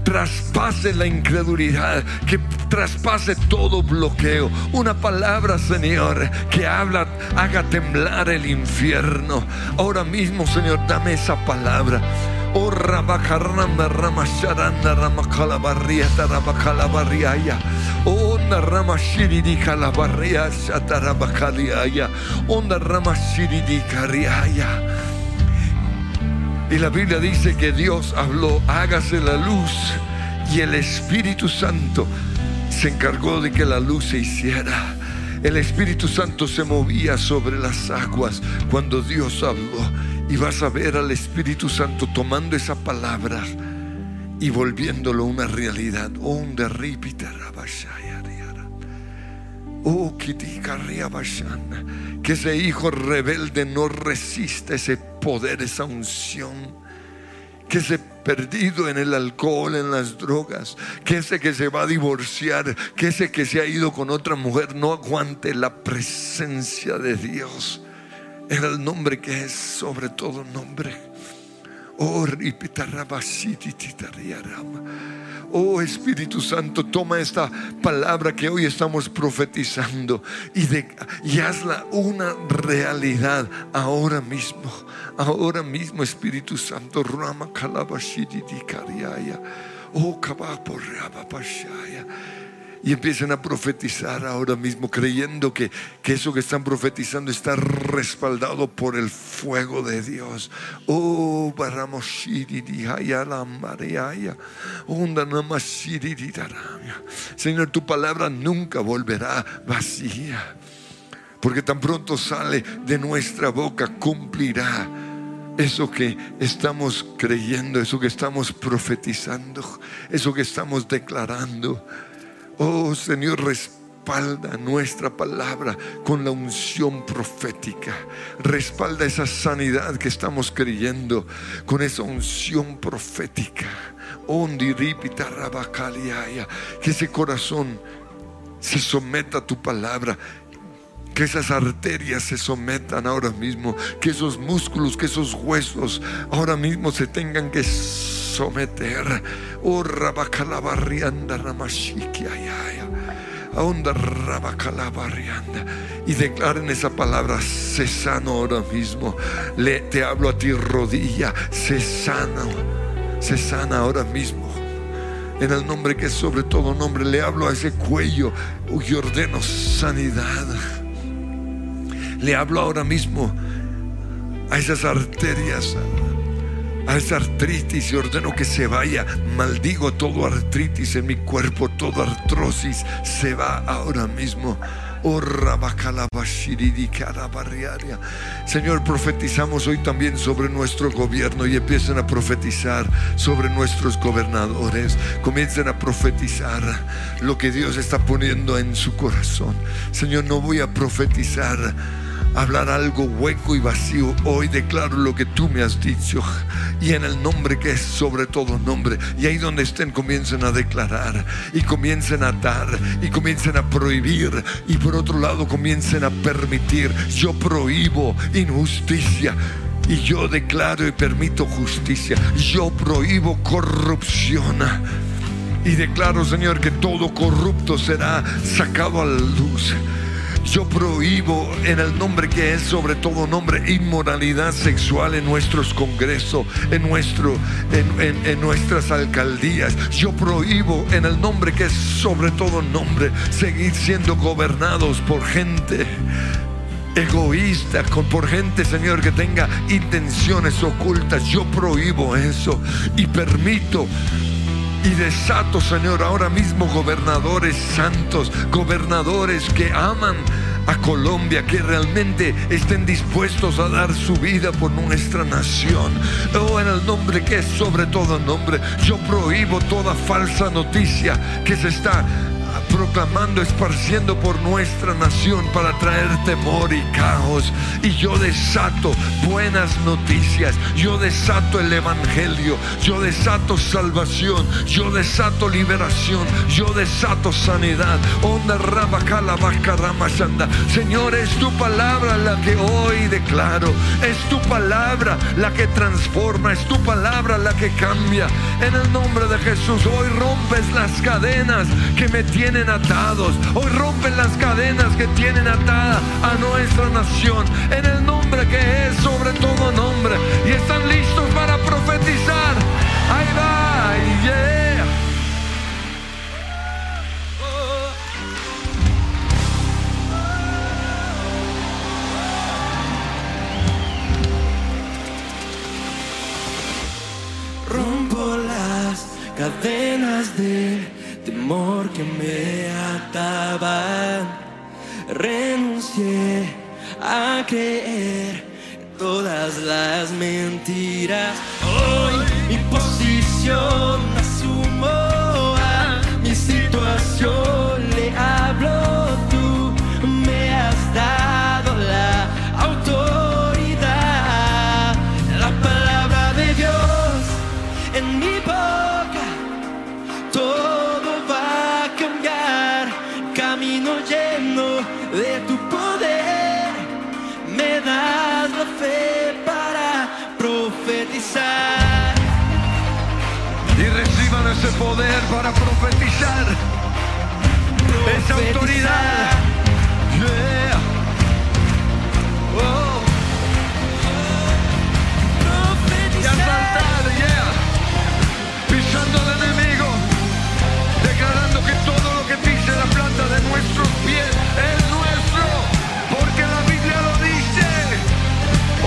traspase 0.05 0.95
la 0.95 1.07
incredulidad, 1.07 2.03
que 2.27 2.39
traspase 2.69 3.37
todo 3.37 3.83
bloqueo. 3.83 4.51
Una 4.73 4.95
palabra, 4.95 5.59
Señor, 5.59 6.31
que 6.51 6.67
habla, 6.67 7.07
haga 7.37 7.63
temblar 7.65 8.29
el 8.31 8.47
infierno. 8.47 9.45
Ahora 9.77 10.03
mismo, 10.03 10.47
Señor, 10.47 10.81
dame 10.87 11.15
esa 11.15 11.37
palabra. 11.45 12.01
Oh 12.55 12.71
rama 18.61 18.97
shiridi 18.99 19.57
kalabarria 19.57 20.51
shatarabakaliaya. 20.51 22.09
Onda 22.49 22.79
rama 22.79 23.15
shiridi 23.15 23.81
kariaya. 23.89 24.69
Y 26.71 26.79
la 26.79 26.89
Biblia 26.89 27.19
dice 27.19 27.55
que 27.57 27.73
Dios 27.73 28.15
habló, 28.17 28.61
hágase 28.67 29.21
la 29.21 29.37
luz. 29.37 29.93
Y 30.53 30.61
el 30.61 30.75
Espíritu 30.75 31.49
Santo 31.49 32.07
se 32.71 32.89
encargó 32.89 33.41
de 33.41 33.51
que 33.51 33.65
la 33.65 33.81
luz 33.81 34.07
se 34.07 34.19
hiciera. 34.19 34.95
El 35.43 35.57
Espíritu 35.57 36.07
Santo 36.07 36.47
se 36.47 36.65
movía 36.65 37.19
sobre 37.19 37.59
las 37.59 37.91
aguas 37.91 38.41
cuando 38.71 39.03
Dios 39.03 39.43
habló. 39.43 40.12
Y 40.33 40.37
vas 40.39 40.63
a 40.63 40.71
ver 40.71 40.97
al 40.97 41.11
Espíritu 41.11 41.69
Santo 41.69 42.09
tomando 42.15 42.57
esa 42.57 42.75
palabra 42.75 43.45
y 44.41 44.49
volviéndolo 44.49 45.27
una 45.27 45.47
realidad. 45.47 46.11
Oh, 49.85 50.17
que 52.23 52.33
ese 52.33 52.57
hijo 52.57 52.91
rebelde 52.91 53.67
no 53.67 53.89
resista 53.89 54.75
ese 54.75 54.97
poder, 54.97 55.61
esa 55.61 55.85
unción. 55.85 56.79
Que 57.69 57.79
ese 57.79 57.99
perdido 57.99 58.89
en 58.89 58.97
el 58.97 59.13
alcohol, 59.13 59.77
en 59.77 59.91
las 59.91 60.17
drogas, 60.17 60.79
que 61.05 61.19
ese 61.19 61.41
que 61.41 61.53
se 61.53 61.69
va 61.69 61.83
a 61.83 61.87
divorciar, 61.87 62.75
que 62.97 63.09
ese 63.09 63.31
que 63.31 63.45
se 63.45 63.61
ha 63.61 63.67
ido 63.67 63.93
con 63.93 64.09
otra 64.09 64.35
mujer 64.35 64.75
no 64.75 64.95
aguante 64.95 65.55
la 65.55 65.85
presencia 65.85 66.97
de 66.97 67.17
Dios 67.17 67.83
en 68.49 68.65
el 68.65 68.83
nombre 68.83 69.21
que 69.21 69.45
es 69.45 69.53
sobre 69.53 70.09
todo 70.09 70.45
nombre. 70.45 70.95
Oh. 71.99 72.27
Oh 75.55 75.83
Espíritu 75.83 76.41
Santo, 76.41 76.85
toma 76.87 77.21
esta 77.21 77.51
palabra 77.83 78.35
que 78.35 78.49
hoy 78.49 78.65
estamos 78.65 79.09
profetizando 79.09 80.23
y, 80.55 80.63
de- 80.67 80.89
hazla 81.41 81.85
una 81.93 82.33
realidad 82.49 83.47
ahora 83.73 84.21
mismo. 84.23 84.73
Ahora 85.19 85.63
mismo, 85.63 86.03
Espíritu 86.03 86.57
Santo, 86.57 87.03
Rama 87.03 87.53
Kalabashiti 87.53 88.43
Kariaya. 88.67 89.39
Oh. 89.93 90.19
Y 92.83 92.93
empiecen 92.93 93.31
a 93.31 93.41
profetizar 93.41 94.27
ahora 94.27 94.57
mismo, 94.57 94.91
creyendo 94.91 95.55
que, 95.55 95.71
que 96.03 96.15
eso 96.15 96.33
que 96.33 96.41
están 96.41 96.65
profetizando 96.65 97.31
está 97.31 97.55
respaldado 97.55 98.69
por 98.69 98.97
el 98.97 99.09
fuego 99.09 99.83
de 99.83 100.03
Dios. 100.03 100.51
Oh. 100.87 101.55
Señor, 107.37 107.71
tu 107.71 107.87
palabra 107.87 108.31
nunca 108.31 108.81
volverá 108.81 109.45
vacía. 109.67 110.57
Porque 111.41 111.63
tan 111.63 111.81
pronto 111.81 112.17
sale 112.17 112.63
de 112.87 112.99
nuestra 112.99 113.49
boca, 113.49 113.89
cumplirá 113.99 114.89
eso 115.59 115.91
que 115.91 116.17
estamos 116.39 117.05
creyendo, 117.19 117.81
eso 117.81 117.99
que 117.99 118.07
estamos 118.07 118.53
profetizando, 118.53 119.63
eso 120.11 120.33
que 120.33 120.43
estamos 120.43 120.89
declarando. 120.89 121.85
Oh 122.65 122.95
Señor, 122.95 123.45
respalda 123.45 124.57
nuestra 124.57 125.11
palabra 125.11 125.77
con 126.05 126.25
la 126.25 126.31
unción 126.31 127.05
profética. 127.05 127.93
Respalda 128.39 129.05
esa 129.05 129.27
sanidad 129.27 129.97
que 129.97 130.07
estamos 130.07 130.53
creyendo 130.53 131.27
con 131.67 131.83
esa 131.83 132.03
unción 132.03 132.79
profética. 132.79 133.67
Que 136.81 136.91
ese 136.91 137.09
corazón 137.09 137.81
se 138.61 138.79
someta 138.79 139.39
a 139.39 139.47
tu 139.47 139.61
palabra. 139.61 140.17
Que 141.15 141.25
esas 141.25 141.51
arterias 141.51 142.23
se 142.23 142.39
sometan 142.39 143.07
ahora 143.07 143.31
mismo. 143.31 143.77
Que 144.01 144.11
esos 144.11 144.39
músculos, 144.39 144.97
que 144.97 145.07
esos 145.07 145.35
huesos 145.35 146.01
ahora 146.31 146.57
mismo 146.57 146.91
se 146.93 147.07
tengan 147.07 147.51
que 147.51 147.63
someter. 147.63 149.23
Oh, 149.63 149.83
rabacalabarrianda 149.83 151.37
ramashikiayaya. 151.37 152.89
Onda 153.55 153.93
rabacalabarrianda. 153.93 155.67
Y 156.07 156.15
declaren 156.15 156.71
esa 156.71 156.91
palabra, 156.91 157.41
sé 157.41 157.87
sano 157.87 158.33
ahora 158.33 158.63
mismo. 158.73 159.17
Le, 159.57 159.81
te 159.81 160.03
hablo 160.03 160.31
a 160.31 160.39
ti, 160.39 160.53
rodilla, 160.53 161.35
sé 161.51 161.81
sano. 161.81 162.49
Sé 163.21 163.39
sana 163.39 163.79
ahora 163.79 164.03
mismo. 164.03 164.53
En 165.41 165.53
el 165.53 165.65
nombre 165.67 165.97
que 165.97 166.07
es 166.07 166.13
sobre 166.13 166.43
todo 166.43 166.75
nombre, 166.75 167.05
le 167.05 167.21
hablo 167.21 167.49
a 167.49 167.53
ese 167.53 167.73
cuello 167.73 168.33
y 168.69 168.95
ordeno 168.95 169.41
sanidad. 169.41 170.82
Le 172.23 172.37
hablo 172.37 172.61
ahora 172.61 172.85
mismo 172.85 173.35
a 174.49 174.59
esas 174.59 174.85
arterias, 174.85 175.77
a 176.87 176.97
esa 176.97 177.17
artritis 177.17 177.93
y 177.93 177.97
ordeno 177.97 178.33
que 178.33 178.45
se 178.45 178.69
vaya. 178.69 179.05
Maldigo 179.37 179.93
todo 179.93 180.27
artritis 180.27 180.95
en 180.95 181.07
mi 181.07 181.17
cuerpo, 181.17 181.69
toda 181.69 182.05
artrosis 182.05 182.85
se 183.03 183.35
va 183.35 183.59
ahora 183.67 184.07
mismo. 184.07 184.57
Oh. 185.05 185.21
Señor, 188.47 188.85
profetizamos 188.85 189.67
hoy 189.67 189.79
también 189.79 190.17
sobre 190.17 190.49
nuestro 190.49 190.93
gobierno 190.93 191.45
y 191.45 191.57
empiecen 191.57 191.99
a 191.99 192.07
profetizar 192.07 192.87
sobre 193.17 193.51
nuestros 193.51 193.99
gobernadores. 193.99 194.97
Comiencen 195.23 195.67
a 195.67 195.77
profetizar 195.77 196.63
lo 197.21 197.37
que 197.37 197.51
Dios 197.51 197.79
está 197.79 197.99
poniendo 198.07 198.59
en 198.59 198.77
su 198.77 198.95
corazón. 198.95 199.57
Señor, 199.91 200.25
no 200.25 200.41
voy 200.41 200.61
a 200.61 200.73
profetizar 200.73 201.75
hablar 202.35 202.69
algo 202.69 203.05
hueco 203.05 203.55
y 203.57 203.61
vacío. 203.61 204.15
Hoy 204.25 204.49
declaro 204.49 204.97
lo 204.97 205.15
que 205.15 205.25
tú 205.25 205.49
me 205.49 205.63
has 205.63 205.81
dicho 205.81 206.23
y 206.81 206.93
en 206.93 207.05
el 207.05 207.23
nombre 207.23 207.59
que 207.59 207.73
es 207.73 207.81
sobre 207.81 208.27
todo 208.27 208.59
nombre. 208.59 208.99
Y 209.19 209.27
ahí 209.27 209.39
donde 209.39 209.63
estén 209.63 209.91
comiencen 209.91 210.45
a 210.45 210.53
declarar 210.53 211.25
y 211.53 211.63
comiencen 211.63 212.23
a 212.23 212.33
dar 212.33 212.69
y 213.01 213.09
comiencen 213.09 213.57
a 213.57 213.69
prohibir 213.69 214.45
y 214.67 214.77
por 214.79 214.97
otro 214.97 215.19
lado 215.19 215.47
comiencen 215.47 216.05
a 216.05 216.11
permitir. 216.11 216.93
Yo 217.09 217.33
prohíbo 217.33 218.17
injusticia. 218.35 219.35
Y 219.89 219.97
yo 219.97 220.29
declaro 220.29 220.87
y 220.87 220.93
permito 220.93 221.45
justicia. 221.45 222.17
Yo 222.37 222.71
prohíbo 222.71 223.37
corrupción. 223.43 224.59
Y 225.65 225.71
declaro, 225.71 226.25
Señor, 226.25 226.61
que 226.61 226.71
todo 226.71 227.13
corrupto 227.13 227.77
será 227.77 228.25
sacado 228.45 229.03
a 229.03 229.07
la 229.07 229.19
luz. 229.19 229.75
Yo 230.45 230.69
prohíbo 230.69 231.51
en 231.65 231.79
el 231.79 231.97
nombre 231.99 232.29
que 232.29 232.53
es 232.55 232.63
sobre 232.63 232.95
todo 232.95 233.27
nombre 233.27 233.73
inmoralidad 233.73 234.53
sexual 234.53 235.15
en 235.15 235.25
nuestros 235.25 235.73
congresos, 235.73 236.47
en, 236.71 236.83
nuestro, 236.83 237.37
en, 237.73 238.27
en- 238.27 238.41
nuestras 238.41 238.91
alcaldías. 238.91 239.75
Yo 239.91 240.13
prohíbo 240.13 240.85
en 240.93 241.05
el 241.07 241.19
nombre 241.21 241.53
que 241.53 241.65
es 241.65 241.73
sobre 241.73 242.31
todo 242.33 242.61
nombre 242.61 243.11
seguir 243.31 243.73
siendo 243.75 244.17
gobernados 244.17 245.01
por 245.03 245.25
gente 245.25 245.87
egoísta, 246.95 247.83
por 247.85 248.27
gente, 248.27 248.65
Señor, 248.67 249.01
que 249.01 249.13
tenga 249.13 249.49
intenciones 249.71 250.63
ocultas. 250.63 251.25
Yo 251.25 251.45
prohíbo 251.47 252.15
eso 252.17 252.61
y 252.97 253.07
permito 253.07 253.87
y 254.85 254.91
desato, 254.91 255.61
Señor, 255.61 256.03
ahora 256.03 256.29
mismo 256.29 256.67
gobernadores 256.67 257.57
santos, 257.57 258.33
gobernadores 258.51 259.45
que 259.55 259.73
aman 259.73 260.17
a 260.67 260.77
Colombia, 260.77 261.45
que 261.45 261.59
realmente 261.59 262.35
estén 262.51 262.87
dispuestos 262.87 263.59
a 263.59 263.69
dar 263.69 263.93
su 263.93 264.15
vida 264.15 264.53
por 264.53 264.71
nuestra 264.71 265.25
nación. 265.25 265.93
Oh, 266.35 266.61
en 266.61 266.69
el 266.69 266.85
nombre 266.87 267.25
que 267.25 267.39
es 267.39 267.47
sobre 267.47 267.87
todo 267.87 268.19
nombre, 268.19 268.61
yo 268.85 268.97
prohíbo 268.99 269.61
toda 269.61 269.95
falsa 269.95 270.51
noticia 270.51 271.43
que 271.45 271.57
se 271.57 271.69
está 271.69 272.05
proclamando, 272.71 273.43
esparciendo 273.43 274.17
por 274.17 274.41
nuestra 274.41 274.95
nación 274.95 275.45
para 275.53 275.73
traer 275.79 276.09
temor 276.25 276.73
y 276.73 276.83
caos. 276.97 277.53
Y 277.83 277.91
yo 277.91 278.17
desato 278.19 278.95
buenas 279.25 279.77
noticias, 279.85 280.55
yo 280.77 280.99
desato 280.99 281.61
el 281.61 281.73
Evangelio, 281.73 282.57
yo 282.83 283.01
desato 283.01 283.57
salvación, 283.57 284.47
yo 284.67 284.91
desato 284.91 285.49
liberación, 285.49 286.27
yo 286.49 286.73
desato 286.73 287.33
sanidad. 287.33 287.99
Señor, 290.73 291.15
es 291.15 291.31
tu 291.37 291.51
palabra 291.53 292.17
la 292.17 292.41
que 292.43 292.57
hoy 292.57 293.09
declaro, 293.09 293.73
es 294.03 294.17
tu 294.29 294.41
palabra 294.49 295.19
la 295.37 295.53
que 295.53 295.67
transforma, 295.69 296.53
es 296.53 296.65
tu 296.67 296.79
palabra 296.83 297.39
la 297.39 297.55
que 297.55 297.71
cambia. 297.71 298.27
En 298.61 298.75
el 298.75 298.93
nombre 298.93 299.27
de 299.27 299.39
Jesús, 299.39 299.85
hoy 299.87 300.09
rompes 300.19 300.71
las 300.75 300.91
cadenas 301.03 301.67
que 301.97 302.09
me 302.09 302.23
tienen 302.23 302.52
atados. 302.61 303.35
Hoy 303.55 303.71
rompen 303.71 304.15
las 304.17 304.37
cadenas 304.37 304.95
que 304.97 305.07
tienen 305.09 305.49
atada 305.49 306.01
a 306.23 306.35
nuestra 306.39 306.91
nación. 306.91 307.47
En 307.71 307.85
el 307.85 308.05
nombre 308.05 308.47
que 308.47 308.89
es 308.89 308.97
sobre 308.97 309.33
todo 309.33 309.73
nombre. 309.73 310.17
Y 310.47 310.51
están 310.51 310.87
listos 310.87 311.25
para 311.35 311.57
profetizar. 311.59 312.55
Ahí 313.11 313.27
va, 313.39 313.95
yeah. 314.23 314.85
Rompo 327.71 328.37
las 328.37 329.07
cadenas 329.39 330.37
del 330.37 330.72
temor 331.53 331.89
que 331.91 332.03
me 332.03 332.71
ataban. 332.97 334.29
Renuncié 335.09 336.49
a 337.01 337.45
creer 337.47 338.45
todas 338.99 339.59
las 339.59 340.11
mentiras. 340.13 341.37
Hoy 341.63 342.15
mi 342.49 342.57
posición 342.71 344.01
asumo 344.17 344.87
a 344.87 346.01
mi 346.23 346.35
situación. 346.35 347.62
Poder 374.79 375.21
para 375.31 375.53
profetizar. 375.53 376.47
Esa 378.17 378.35
autoridad. 378.35 379.31
Yeah. 380.19 380.79
Oh. 382.57 383.03
Y 386.17 386.23
yeah. 386.23 387.49
Pisando 388.69 389.17
al 389.21 389.29
enemigo. 389.43 389.89
Declarando 391.03 391.59
que 391.67 391.75
todo 391.91 392.09
lo 392.15 392.23
que 392.29 392.37
pise 392.37 392.73
la 392.83 392.87
planta 392.97 393.25
de 393.35 393.41
nuestros 393.49 393.89
pies 394.05 394.33
es 394.69 394.79
nuestro. 394.97 395.45
Porque 396.15 396.43
la 396.43 396.61
Biblia 396.71 396.99
lo 397.09 397.15
dice. 397.25 397.69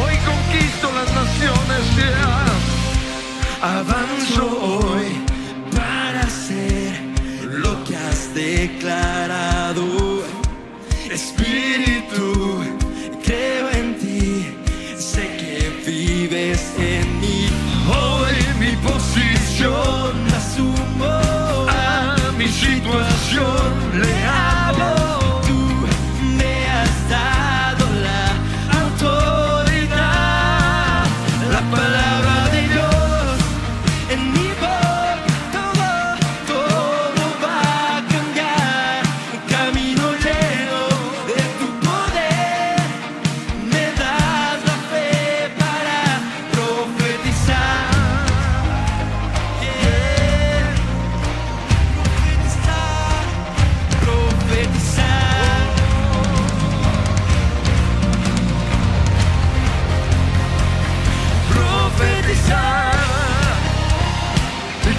Hoy 0.01 0.15
conquisto 0.31 0.85
las 0.91 1.09
naciones, 1.21 1.81
yeah. 1.95 2.55
Avanzo 3.61 4.45
hoy 4.61 5.04
declarado. 8.67 10.23
Espíritu, 11.11 12.63
creo 13.23 13.69
en 13.71 13.97
ti, 13.99 14.47
sé 14.97 15.25
que 15.39 15.59
vives 15.85 16.73
en 16.77 17.05
mí. 17.21 17.47
Hoy 17.87 18.35
mi 18.59 18.73
posición 18.87 20.13
asumo 20.39 21.13
a 21.69 22.31
mi 22.37 22.47
situación. 22.47 23.67
Le 24.01 24.24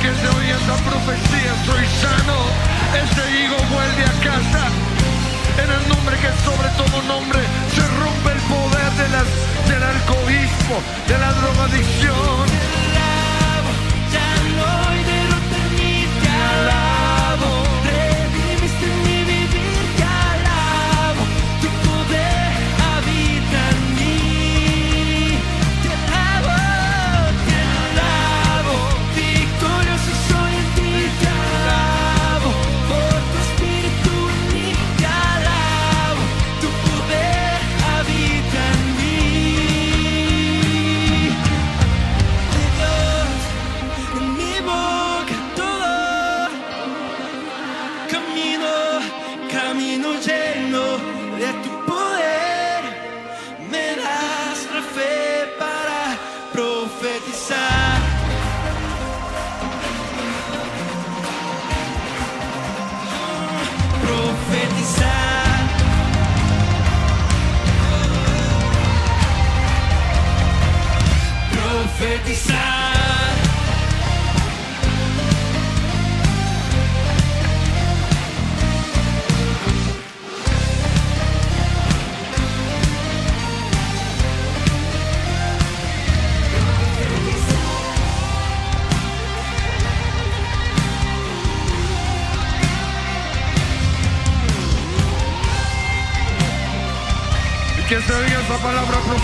que 0.06 0.12
se 0.14 0.50
esa 0.52 0.76
profecía, 0.84 1.52
soy 1.66 1.84
sano, 2.00 2.38
ese 2.94 3.42
higo 3.42 3.56
vuelve 3.74 4.04
a 4.04 4.14
casa, 4.22 4.68
en 5.58 5.68
el 5.68 5.88
nombre 5.88 6.16
que 6.18 6.30
sobre 6.44 6.68
todo 6.78 7.02
nombre, 7.02 7.40
se 7.74 7.82
rompe 7.98 8.30
el 8.30 8.40
poder 8.46 8.90
de 9.02 9.08
las, 9.08 9.26
del 9.66 9.82
alcoholismo, 9.82 10.76
de 11.08 11.18
la 11.18 11.32
drogadicción, 11.32 13.05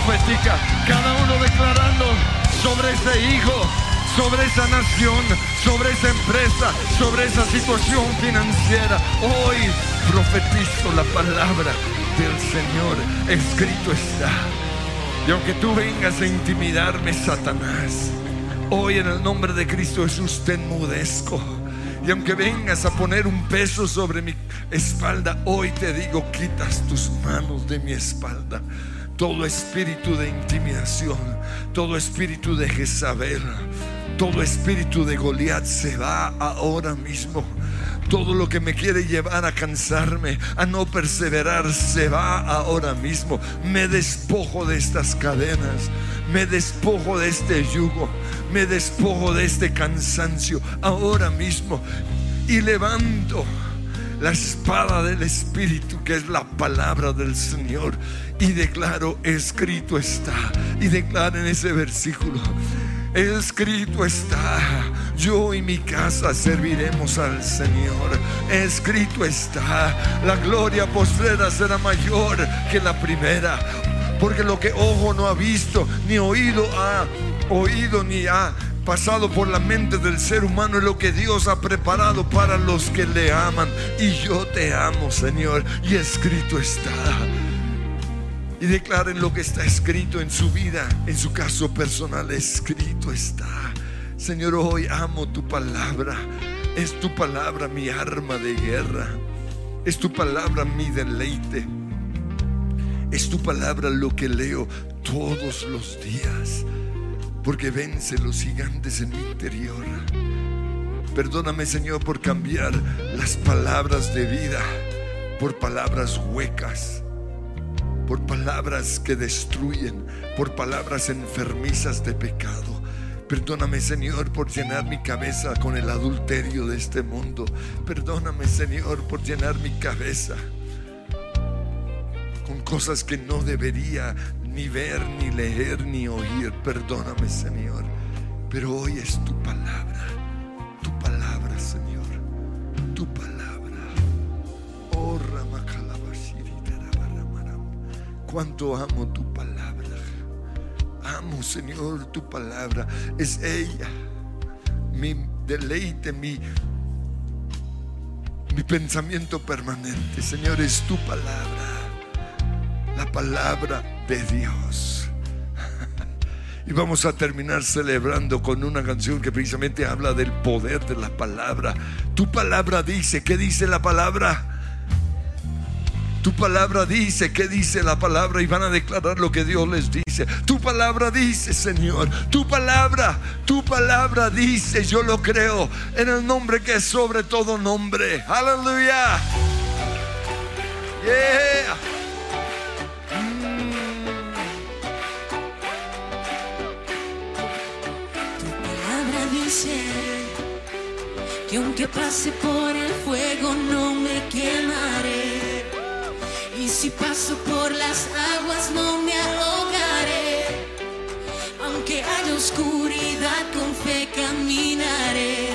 profética, 0.05 0.57
cada 0.87 1.13
uno 1.23 1.41
declarando 1.41 2.05
sobre 2.61 2.91
ese 2.91 3.35
hijo, 3.35 3.53
sobre 4.15 4.45
esa 4.45 4.67
nación, 4.67 5.23
sobre 5.63 5.91
esa 5.91 6.09
empresa, 6.09 6.71
sobre 6.97 7.25
esa 7.25 7.45
situación 7.45 8.05
financiera. 8.19 8.99
Hoy 9.21 9.57
profetizo 10.11 10.91
la 10.95 11.03
palabra 11.13 11.71
del 12.17 12.37
Señor, 12.39 12.97
escrito 13.29 13.91
está. 13.91 14.29
Y 15.27 15.31
aunque 15.31 15.53
tú 15.53 15.73
vengas 15.73 16.19
a 16.19 16.27
intimidarme, 16.27 17.13
Satanás, 17.13 18.11
hoy 18.69 18.97
en 18.97 19.07
el 19.07 19.23
nombre 19.23 19.53
de 19.53 19.65
Cristo 19.65 20.03
Jesús 20.03 20.41
te 20.45 20.55
enmudezco. 20.55 21.41
Y 22.05 22.11
aunque 22.11 22.33
vengas 22.33 22.83
a 22.83 22.91
poner 22.91 23.25
un 23.25 23.47
peso 23.47 23.87
sobre 23.87 24.21
mi 24.21 24.35
espalda, 24.69 25.41
hoy 25.45 25.71
te 25.71 25.93
digo, 25.93 26.29
quitas 26.33 26.81
tus 26.89 27.09
manos 27.23 27.65
de 27.67 27.79
mi 27.79 27.93
espalda. 27.93 28.61
Todo 29.23 29.45
espíritu 29.45 30.17
de 30.17 30.27
intimidación, 30.27 31.17
todo 31.71 31.95
espíritu 31.95 32.57
de 32.57 32.67
Jezabel, 32.67 33.41
todo 34.17 34.41
espíritu 34.41 35.05
de 35.05 35.15
Goliat 35.15 35.63
se 35.63 35.95
va 35.95 36.27
ahora 36.39 36.93
mismo. 36.93 37.41
Todo 38.09 38.33
lo 38.33 38.49
que 38.49 38.59
me 38.59 38.73
quiere 38.73 39.05
llevar 39.05 39.45
a 39.45 39.53
cansarme, 39.53 40.37
a 40.57 40.65
no 40.65 40.85
perseverar, 40.85 41.71
se 41.71 42.09
va 42.09 42.39
ahora 42.39 42.95
mismo. 42.95 43.39
Me 43.63 43.87
despojo 43.87 44.65
de 44.65 44.77
estas 44.77 45.15
cadenas, 45.15 45.89
me 46.33 46.45
despojo 46.45 47.17
de 47.17 47.29
este 47.29 47.63
yugo, 47.73 48.09
me 48.51 48.65
despojo 48.65 49.33
de 49.33 49.45
este 49.45 49.71
cansancio 49.71 50.59
ahora 50.81 51.29
mismo. 51.29 51.81
Y 52.49 52.59
levanto 52.59 53.45
la 54.23 54.31
espada 54.31 55.03
del 55.03 55.21
Espíritu, 55.21 56.01
que 56.05 56.15
es 56.15 56.29
la 56.29 56.45
palabra 56.45 57.11
del 57.11 57.35
Señor. 57.35 57.93
Y 58.39 58.53
declaro, 58.53 59.19
escrito 59.21 59.97
está. 59.97 60.33
Y 60.79 60.87
declaro 60.87 61.39
en 61.39 61.47
ese 61.47 61.73
versículo. 61.73 62.39
Escrito 63.13 64.05
está, 64.05 64.59
yo 65.17 65.53
y 65.53 65.61
mi 65.61 65.77
casa 65.77 66.33
serviremos 66.33 67.17
al 67.17 67.43
Señor. 67.43 68.17
Escrito 68.49 69.25
está, 69.25 69.93
la 70.25 70.37
gloria 70.37 70.87
postrera 70.87 71.51
será 71.51 71.77
mayor 71.77 72.37
que 72.71 72.79
la 72.79 72.97
primera. 73.01 73.59
Porque 74.21 74.41
lo 74.41 74.57
que 74.57 74.71
ojo 74.71 75.13
no 75.13 75.27
ha 75.27 75.33
visto, 75.33 75.85
ni 76.07 76.17
oído 76.17 76.65
ha 76.77 77.05
oído, 77.49 78.05
ni 78.05 78.25
ha 78.25 78.53
pasado 78.85 79.29
por 79.29 79.47
la 79.47 79.59
mente 79.59 79.97
del 79.97 80.19
ser 80.19 80.43
humano 80.43 80.77
es 80.77 80.83
lo 80.83 80.97
que 80.97 81.11
Dios 81.11 81.47
ha 81.47 81.61
preparado 81.61 82.29
para 82.29 82.57
los 82.57 82.89
que 82.89 83.05
le 83.05 83.31
aman. 83.31 83.69
Y 83.99 84.11
yo 84.23 84.45
te 84.47 84.73
amo, 84.73 85.11
Señor. 85.11 85.63
Y 85.83 85.95
escrito 85.95 86.59
está 86.59 86.91
y 88.63 88.65
declaren 88.65 89.19
lo 89.19 89.33
que 89.33 89.41
está 89.41 89.65
escrito 89.65 90.21
en 90.21 90.31
su 90.31 90.49
vida, 90.49 90.87
en 91.05 91.17
su 91.17 91.33
caso 91.33 91.73
personal, 91.73 92.31
escrito 92.31 93.11
está. 93.11 93.73
Señor, 94.15 94.55
hoy 94.55 94.87
amo 94.89 95.27
tu 95.27 95.45
palabra. 95.45 96.15
Es 96.77 96.97
tu 97.01 97.13
palabra 97.13 97.67
mi 97.67 97.89
arma 97.89 98.37
de 98.37 98.53
guerra. 98.53 99.09
Es 99.83 99.97
tu 99.97 100.13
palabra 100.13 100.63
mi 100.63 100.89
deleite. 100.91 101.67
Es 103.11 103.29
tu 103.29 103.37
palabra 103.37 103.89
lo 103.89 104.15
que 104.15 104.29
leo 104.29 104.65
todos 105.03 105.63
los 105.63 106.01
días. 106.01 106.65
Porque 107.43 107.71
vence 107.71 108.17
los 108.17 108.41
gigantes 108.41 109.01
en 109.01 109.09
mi 109.09 109.17
interior. 109.31 109.85
Perdóname, 111.15 111.65
Señor, 111.65 112.03
por 112.03 112.21
cambiar 112.21 112.73
las 113.15 113.37
palabras 113.37 114.15
de 114.15 114.25
vida 114.25 114.61
por 115.39 115.59
palabras 115.59 116.21
huecas 116.31 117.03
por 118.07 118.25
palabras 118.25 118.99
que 118.99 119.15
destruyen, 119.15 120.05
por 120.35 120.55
palabras 120.55 121.09
enfermizas 121.09 122.03
de 122.03 122.13
pecado. 122.13 122.81
Perdóname, 123.27 123.79
Señor, 123.79 124.31
por 124.31 124.51
llenar 124.51 124.85
mi 124.85 125.01
cabeza 125.01 125.53
con 125.55 125.77
el 125.77 125.89
adulterio 125.89 126.67
de 126.67 126.77
este 126.77 127.01
mundo. 127.01 127.45
Perdóname, 127.85 128.45
Señor, 128.45 129.01
por 129.07 129.23
llenar 129.23 129.57
mi 129.59 129.71
cabeza 129.79 130.35
con 132.45 132.61
cosas 132.61 133.03
que 133.03 133.17
no 133.17 133.41
debería 133.41 134.15
ni 134.53 134.69
ver, 134.69 135.01
ni 135.19 135.31
leer, 135.31 135.85
ni 135.85 136.07
oír. 136.07 136.53
Perdóname, 136.63 137.27
Señor. 137.27 137.83
Pero 138.49 138.75
hoy 138.75 138.99
es 138.99 139.23
tu 139.25 139.33
palabra, 139.41 140.05
tu 140.81 140.99
palabra, 140.99 141.57
Señor, 141.59 142.05
tu 142.93 143.05
palabra. 143.13 143.33
Oh. 144.95 145.19
Cuánto 148.33 148.75
amo 148.75 149.07
tu 149.09 149.31
palabra. 149.31 149.95
Amo, 151.03 151.43
Señor, 151.43 152.05
tu 152.05 152.27
palabra. 152.27 152.87
Es 153.19 153.37
ella, 153.43 153.87
mi 154.91 155.13
deleite, 155.45 156.11
mi, 156.11 156.39
mi 158.55 158.63
pensamiento 158.63 159.39
permanente. 159.39 160.23
Señor, 160.23 160.59
es 160.61 160.81
tu 160.87 160.97
palabra. 161.05 161.82
La 162.97 163.11
palabra 163.11 163.83
de 164.07 164.23
Dios. 164.23 165.09
Y 166.65 166.71
vamos 166.71 167.03
a 167.03 167.11
terminar 167.11 167.61
celebrando 167.61 168.41
con 168.41 168.63
una 168.63 168.83
canción 168.83 169.21
que 169.21 169.33
precisamente 169.33 169.85
habla 169.85 170.13
del 170.13 170.31
poder 170.31 170.85
de 170.85 170.95
la 170.95 171.09
palabra. 171.09 171.73
Tu 172.15 172.31
palabra 172.31 172.83
dice, 172.83 173.21
¿qué 173.21 173.35
dice 173.35 173.67
la 173.67 173.81
palabra? 173.81 174.53
Tu 176.23 176.31
palabra 176.31 176.85
dice, 176.85 177.33
¿qué 177.33 177.49
dice 177.49 177.83
la 177.83 177.99
palabra? 177.99 178.41
Y 178.41 178.45
van 178.47 178.63
a 178.63 178.69
declarar 178.69 179.19
lo 179.19 179.29
que 179.29 179.43
Dios 179.43 179.67
les 179.67 179.91
dice. 179.91 180.25
Tu 180.45 180.57
palabra 180.57 181.11
dice, 181.11 181.53
Señor. 181.53 182.09
Tu 182.29 182.47
palabra, 182.47 183.17
tu 183.43 183.61
palabra 183.65 184.29
dice, 184.29 184.85
yo 184.85 185.03
lo 185.03 185.21
creo, 185.21 185.69
en 185.97 186.07
el 186.07 186.25
nombre 186.25 186.61
que 186.61 186.75
es 186.75 186.85
sobre 186.85 187.23
todo 187.23 187.57
nombre. 187.57 188.21
Aleluya. 188.21 189.19
Yeah. 191.03 191.92
Que 201.53 201.57
aunque 201.57 201.87
pase 201.87 202.31
por 202.31 202.75
el 202.75 202.91
fuego 203.05 203.53
no 203.53 203.93
me 203.93 204.27
quemaré. 204.27 205.63
Y 206.59 206.67
si 206.67 206.89
paso 206.89 207.37
por 207.45 207.71
las 207.71 208.09
aguas 208.37 208.71
no 208.73 208.99
me 209.03 209.13
ahogaré. 209.13 210.47
Aunque 211.63 212.01
haya 212.01 212.33
oscuridad 212.33 213.43
con 213.53 213.71
fe 213.75 214.09
caminaré. 214.15 215.49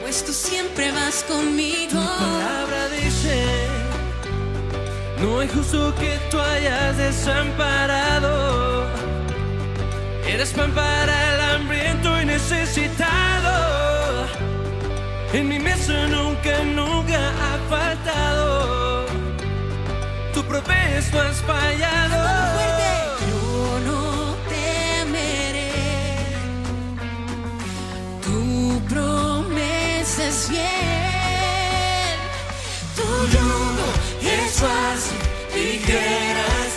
Pues 0.00 0.24
tú 0.24 0.32
siempre 0.32 0.90
vas 0.92 1.22
conmigo. 1.24 2.00
Tu 2.00 2.24
palabra 2.24 2.88
dice, 2.88 3.44
no 5.20 5.42
es 5.42 5.52
justo 5.52 5.94
que 5.96 6.18
tú 6.30 6.40
hayas 6.40 6.96
desamparado. 6.96 8.86
Eres 10.26 10.50
pan 10.54 10.72
para 10.72 11.34
el 11.34 11.40
hambriento 11.42 12.22
y 12.22 12.24
necesitado. 12.24 13.38
En 15.32 15.46
mi 15.46 15.58
mesa 15.58 16.06
nunca, 16.08 16.64
nunca 16.64 17.18
ha 17.38 17.58
faltado. 17.68 19.06
Tu 20.32 20.42
provees, 20.44 21.12
no 21.12 21.20
has 21.20 21.40
fallado. 21.42 22.16
Yo 23.28 23.78
no 23.88 24.36
temeré. 24.48 25.70
Tu 28.24 28.80
promesa 28.88 30.28
es 30.28 30.48
fiel. 30.48 32.18
Tu 32.96 33.08
yugo 33.34 33.88
es 34.22 34.52
fácil, 34.62 35.18
ligera 35.54 36.67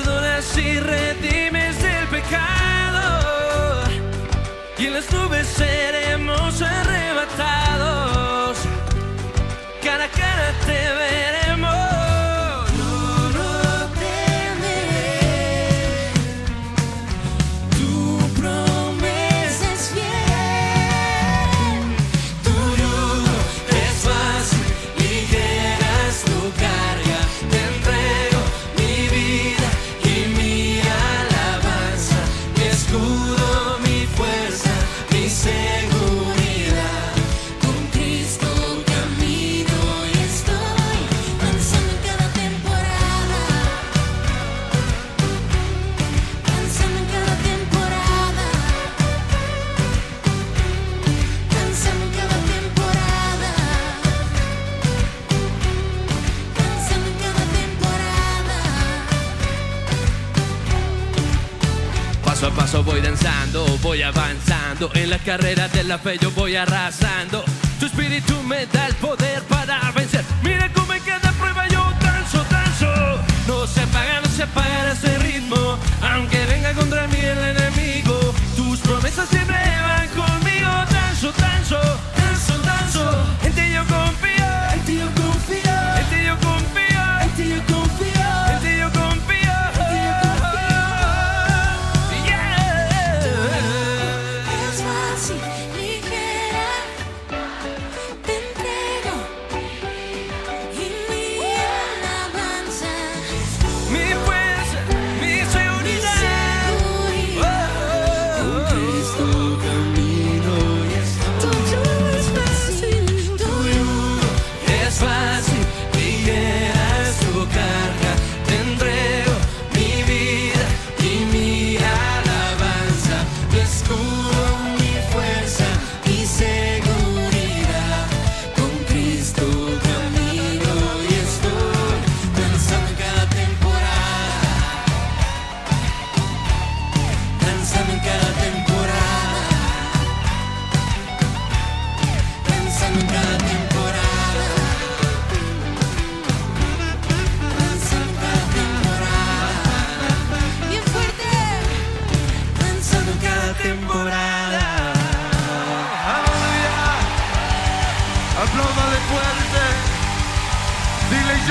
salvas 0.00 0.56
y 0.56 0.80
redimes 0.80 1.82
del 1.82 2.08
pecado. 2.08 3.84
Y 4.78 4.86
en 4.86 4.94
las 4.94 5.12
nubes 5.12 5.46
seremos 5.46 6.01
la 65.12 65.18
carrera 65.18 65.68
de 65.68 65.84
la 65.84 65.98
fe 65.98 66.16
yo 66.16 66.30
voy 66.30 66.56
arrasando. 66.56 67.44
Tu 67.78 67.84
espíritu 67.84 68.42
me 68.44 68.64
da 68.64 68.86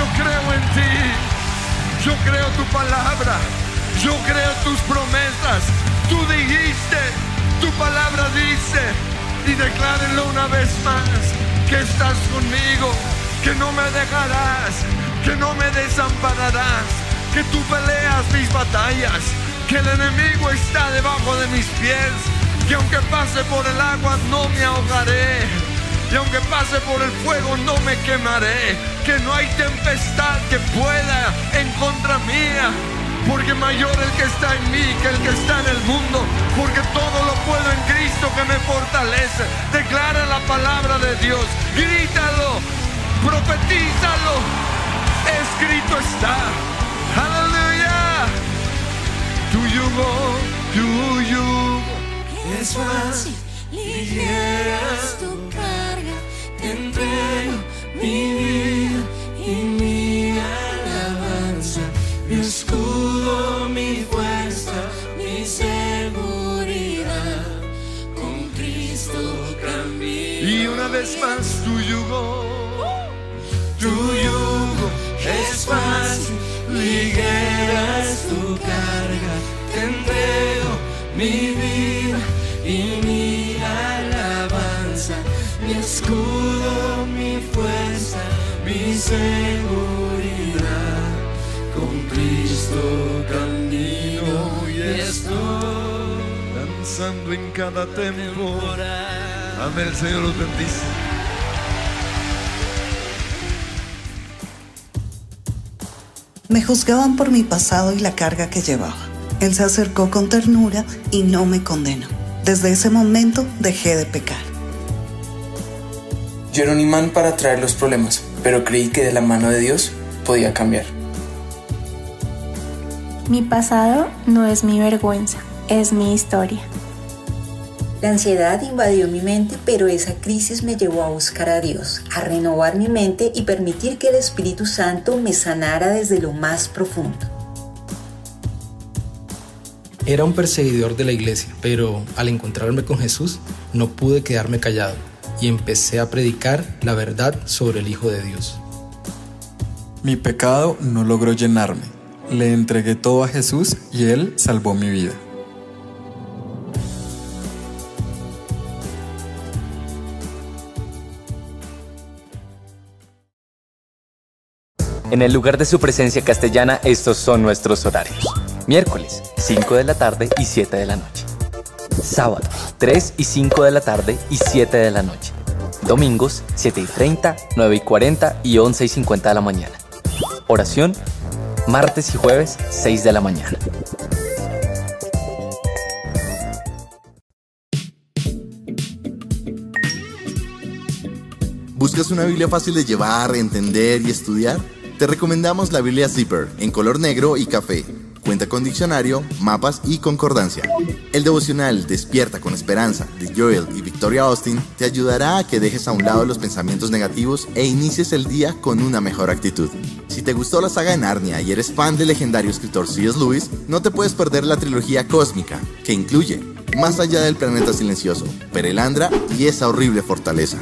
yo 0.01 0.23
creo 0.23 0.53
en 0.57 0.63
ti. 0.75 0.93
Yo 2.05 2.13
creo 2.25 2.47
tu 2.57 2.65
palabra. 2.73 3.35
Yo 4.03 4.13
creo 4.25 4.51
tus 4.63 4.79
promesas. 4.81 5.61
Tú 6.09 6.17
dijiste, 6.25 7.01
tu 7.61 7.69
palabra 7.73 8.23
dice. 8.33 8.83
Y 9.45 9.53
declárenlo 9.53 10.25
una 10.25 10.47
vez 10.47 10.69
más. 10.83 11.21
Que 11.69 11.81
estás 11.81 12.17
conmigo. 12.33 12.89
Que 13.43 13.53
no 13.55 13.71
me 13.73 13.83
dejarás. 13.99 14.73
Que 15.23 15.35
no 15.35 15.53
me 15.53 15.69
desampararás. 15.71 16.89
Que 17.33 17.43
tú 17.51 17.59
peleas 17.73 18.25
mis 18.33 18.51
batallas. 18.51 19.21
Que 19.67 19.77
el 19.77 19.87
enemigo 19.87 20.49
está 20.49 20.89
debajo 20.91 21.35
de 21.35 21.47
mis 21.47 21.67
pies. 21.79 22.13
Que 22.67 22.73
aunque 22.73 22.97
pase 23.11 23.43
por 23.43 23.65
el 23.67 23.79
agua 23.79 24.17
no 24.31 24.49
me 24.49 24.63
ahogaré. 24.63 25.70
Y 26.11 26.15
aunque 26.15 26.39
pase 26.49 26.77
por 26.81 27.01
el 27.01 27.11
fuego 27.23 27.55
no 27.57 27.77
me 27.85 27.95
quemaré. 28.01 28.75
Que 29.05 29.17
no 29.19 29.33
hay 29.33 29.47
tempestad 29.55 30.37
que 30.49 30.59
pueda 30.75 31.33
en 31.53 31.71
contra 31.79 32.17
mía. 32.19 32.69
Porque 33.29 33.53
mayor 33.53 33.91
el 33.91 34.11
que 34.17 34.23
está 34.23 34.55
en 34.55 34.71
mí 34.71 34.83
que 35.01 35.07
el 35.07 35.17
que 35.19 35.29
está 35.29 35.61
en 35.61 35.67
el 35.69 35.81
mundo. 35.83 36.25
Porque 36.57 36.81
todo 36.93 37.25
lo 37.25 37.33
puedo 37.45 37.71
en 37.71 37.81
Cristo 37.93 38.29
que 38.35 38.43
me 38.43 38.59
fortalece. 38.59 39.43
Declara 39.71 40.25
la 40.25 40.39
palabra 40.39 40.97
de 40.99 41.15
Dios. 41.17 41.45
Grítalo. 41.75 42.59
Profetízalo. 43.23 44.35
Escrito 45.39 45.97
está. 45.99 46.37
Aleluya. 47.15 48.27
Tu 49.53 49.59
yugo. 49.67 50.31
Es 52.59 52.75
carga, 52.75 53.27
te 56.61 56.71
entrego 56.71 57.57
mi 57.95 58.33
vida 58.33 59.01
y 59.45 59.51
mi 59.79 60.39
alabanza, 60.39 61.81
mi 62.29 62.39
escudo, 62.39 63.67
mi 63.69 64.05
fuerza, 64.09 64.73
mi 65.17 65.45
seguridad. 65.45 67.45
Con 68.15 68.49
Cristo 68.55 69.19
camino. 69.61 70.47
Y 70.47 70.67
una 70.67 70.87
vez 70.87 71.17
más 71.19 71.61
tu 71.63 71.79
yugo. 71.79 72.45
Tu 73.79 73.89
yugo 73.89 74.89
es 75.25 75.65
fácil, 75.65 76.35
ligera 76.69 78.03
es 78.03 78.27
tu 78.29 78.55
carga, 78.57 79.35
te 79.73 79.79
entrego 79.91 80.71
mi 81.17 81.33
vida 81.61 82.19
y 82.63 83.01
mi 83.05 83.30
mi 85.71 85.77
escudo, 85.79 87.05
mi 87.17 87.39
fuerza, 87.53 88.19
mi 88.65 88.93
seguridad. 88.97 90.61
Con 91.75 91.99
Cristo 92.09 93.25
camino 93.29 94.67
y 94.67 94.81
estoy 94.99 95.31
Danzando 96.55 97.33
en 97.33 97.51
cada 97.51 97.85
tempo. 97.87 98.59
temporada. 98.59 99.65
Amén. 99.65 99.87
El 99.87 99.95
Señor 99.95 100.21
los 100.23 100.37
bendice. 100.37 100.81
Me 106.49 106.61
juzgaban 106.61 107.15
por 107.15 107.31
mi 107.31 107.43
pasado 107.43 107.93
y 107.93 107.99
la 107.99 108.13
carga 108.13 108.49
que 108.49 108.61
llevaba. 108.61 108.97
Él 109.39 109.55
se 109.55 109.63
acercó 109.63 110.11
con 110.11 110.27
ternura 110.27 110.83
y 111.11 111.23
no 111.23 111.45
me 111.45 111.63
condenó. 111.63 112.07
Desde 112.43 112.71
ese 112.71 112.89
momento 112.89 113.45
dejé 113.59 113.95
de 113.95 114.05
pecar. 114.05 114.50
Yo 116.53 116.63
era 116.63 116.73
un 116.73 116.81
imán 116.81 117.11
para 117.11 117.37
traer 117.37 117.59
los 117.59 117.73
problemas, 117.73 118.21
pero 118.43 118.65
creí 118.65 118.89
que 118.89 119.05
de 119.05 119.13
la 119.13 119.21
mano 119.21 119.49
de 119.49 119.59
Dios 119.59 119.93
podía 120.25 120.53
cambiar. 120.53 120.83
Mi 123.29 123.41
pasado 123.41 124.09
no 124.27 124.45
es 124.45 124.65
mi 124.65 124.77
vergüenza, 124.77 125.37
es 125.69 125.93
mi 125.93 126.13
historia. 126.13 126.59
La 128.01 128.09
ansiedad 128.09 128.61
invadió 128.63 129.07
mi 129.07 129.21
mente, 129.21 129.55
pero 129.63 129.87
esa 129.87 130.15
crisis 130.15 130.61
me 130.61 130.75
llevó 130.75 131.03
a 131.03 131.09
buscar 131.09 131.47
a 131.47 131.61
Dios, 131.61 132.01
a 132.13 132.19
renovar 132.19 132.75
mi 132.75 132.89
mente 132.89 133.31
y 133.33 133.43
permitir 133.43 133.97
que 133.97 134.09
el 134.09 134.15
Espíritu 134.15 134.65
Santo 134.65 135.15
me 135.15 135.31
sanara 135.31 135.87
desde 135.87 136.19
lo 136.19 136.33
más 136.33 136.67
profundo. 136.67 137.17
Era 140.05 140.25
un 140.25 140.33
perseguidor 140.33 140.97
de 140.97 141.05
la 141.05 141.13
iglesia, 141.13 141.53
pero 141.61 142.03
al 142.17 142.27
encontrarme 142.27 142.83
con 142.83 142.97
Jesús 142.97 143.39
no 143.71 143.87
pude 143.87 144.21
quedarme 144.21 144.59
callado 144.59 145.10
y 145.41 145.47
empecé 145.47 145.99
a 145.99 146.09
predicar 146.09 146.63
la 146.81 146.93
verdad 146.93 147.35
sobre 147.45 147.79
el 147.79 147.87
Hijo 147.87 148.09
de 148.09 148.21
Dios. 148.21 148.59
Mi 150.03 150.15
pecado 150.15 150.77
no 150.79 151.03
logró 151.03 151.33
llenarme. 151.33 151.83
Le 152.29 152.53
entregué 152.53 152.95
todo 152.95 153.23
a 153.23 153.27
Jesús 153.27 153.75
y 153.91 154.05
Él 154.05 154.33
salvó 154.37 154.73
mi 154.73 154.89
vida. 154.89 155.13
En 165.11 165.21
el 165.21 165.33
lugar 165.33 165.57
de 165.57 165.65
su 165.65 165.77
presencia 165.77 166.21
castellana, 166.21 166.79
estos 166.85 167.17
son 167.17 167.41
nuestros 167.41 167.85
horarios. 167.85 168.25
Miércoles, 168.65 169.21
5 169.37 169.75
de 169.75 169.83
la 169.83 169.95
tarde 169.95 170.29
y 170.39 170.45
7 170.45 170.77
de 170.77 170.85
la 170.85 170.95
noche. 170.95 171.30
Sábado, 172.01 172.47
3 172.77 173.13
y 173.17 173.23
5 173.23 173.63
de 173.63 173.71
la 173.71 173.81
tarde 173.81 174.17
y 174.29 174.37
7 174.37 174.77
de 174.77 174.91
la 174.91 175.03
noche. 175.03 175.31
Domingos, 175.87 176.43
7 176.55 176.81
y 176.81 176.85
30, 176.85 177.35
9 177.55 177.75
y 177.75 177.79
40 177.79 178.41
y 178.43 178.57
11 178.57 178.85
y 178.85 178.87
50 178.87 179.29
de 179.29 179.35
la 179.35 179.41
mañana. 179.41 179.75
Oración, 180.47 180.93
martes 181.67 182.13
y 182.13 182.17
jueves, 182.17 182.57
6 182.69 183.03
de 183.03 183.11
la 183.11 183.21
mañana. 183.21 183.57
¿Buscas 191.81 192.11
una 192.11 192.25
Biblia 192.25 192.47
fácil 192.47 192.75
de 192.75 192.85
llevar, 192.85 193.35
entender 193.35 194.03
y 194.03 194.11
estudiar? 194.11 194.59
Te 194.99 195.07
recomendamos 195.07 195.71
la 195.71 195.81
Biblia 195.81 196.07
Zipper 196.07 196.47
en 196.59 196.69
color 196.69 196.99
negro 196.99 197.37
y 197.37 197.47
café. 197.47 197.83
Cuenta 198.23 198.47
con 198.47 198.63
diccionario, 198.63 199.23
mapas 199.39 199.81
y 199.83 199.97
concordancia. 199.97 200.63
El 201.11 201.23
devocional 201.23 201.87
Despierta 201.87 202.39
con 202.39 202.53
Esperanza 202.53 203.07
de 203.19 203.33
Joel 203.35 203.67
y 203.75 203.81
Victoria 203.81 204.23
Austin 204.23 204.61
te 204.77 204.85
ayudará 204.85 205.39
a 205.39 205.47
que 205.47 205.59
dejes 205.59 205.87
a 205.87 205.91
un 205.91 206.03
lado 206.03 206.25
los 206.25 206.37
pensamientos 206.37 206.91
negativos 206.91 207.47
e 207.55 207.65
inicies 207.65 208.13
el 208.13 208.25
día 208.25 208.55
con 208.61 208.81
una 208.81 209.01
mejor 209.01 209.31
actitud. 209.31 209.69
Si 210.07 210.21
te 210.21 210.33
gustó 210.33 210.61
la 210.61 210.69
saga 210.69 210.91
de 210.91 210.97
Narnia 210.97 211.41
y 211.41 211.51
eres 211.51 211.71
fan 211.71 211.97
del 211.97 212.09
legendario 212.09 212.51
escritor 212.51 212.87
C.S. 212.87 213.17
Lewis, 213.17 213.49
no 213.67 213.81
te 213.81 213.91
puedes 213.91 214.13
perder 214.13 214.45
la 214.45 214.57
trilogía 214.57 215.07
cósmica, 215.07 215.59
que 215.83 215.93
incluye 215.93 216.41
Más 216.77 217.01
allá 217.01 217.21
del 217.21 217.35
planeta 217.35 217.73
silencioso, 217.73 218.25
Perelandra 218.53 219.09
y 219.37 219.47
esa 219.47 219.67
horrible 219.67 220.01
fortaleza. 220.01 220.57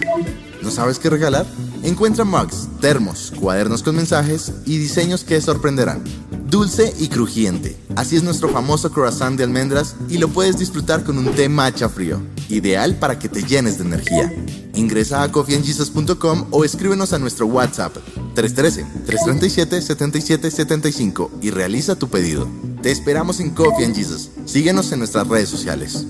¿No 0.62 0.72
sabes 0.72 0.98
qué 0.98 1.10
regalar? 1.10 1.46
Encuentra 1.84 2.26
mugs, 2.26 2.68
termos, 2.82 3.32
cuadernos 3.40 3.84
con 3.84 3.96
mensajes 3.96 4.52
y 4.66 4.78
diseños 4.78 5.24
que 5.24 5.40
sorprenderán. 5.40 6.04
Dulce 6.50 6.94
y 7.00 7.08
crujiente. 7.08 7.78
Así 7.96 8.18
es 8.18 8.24
nuestro 8.24 8.50
famoso 8.50 8.92
croissant 8.92 9.38
de 9.38 9.44
almendras 9.44 9.96
y 10.10 10.18
lo 10.18 10.28
puedes 10.28 10.58
disfrutar 10.58 11.04
con 11.04 11.18
un 11.18 11.34
té 11.36 11.48
matcha 11.48 11.88
frío. 11.88 12.22
Ideal 12.50 12.96
para 12.96 13.20
que 13.20 13.30
te 13.30 13.44
llenes 13.44 13.78
de 13.78 13.86
energía. 13.86 14.34
Ingresa 14.74 15.24
a 15.24 15.32
coffeeandjesus.com 15.32 16.48
o 16.52 16.66
escríbenos 16.66 17.14
a 17.14 17.20
nuestro 17.20 17.46
WhatsApp 17.46 17.96
313-337-7775 18.36 21.30
y 21.42 21.52
realiza 21.52 21.96
tu 21.96 22.10
pedido. 22.10 22.50
Te 22.82 22.92
esperamos 22.92 23.40
en 23.40 23.52
Coffee 23.52 23.86
and 23.86 23.96
Jesus. 23.96 24.32
Síguenos 24.46 24.92
en 24.92 25.00
nuestras 25.00 25.26
redes 25.28 25.48
sociales. 25.50 26.06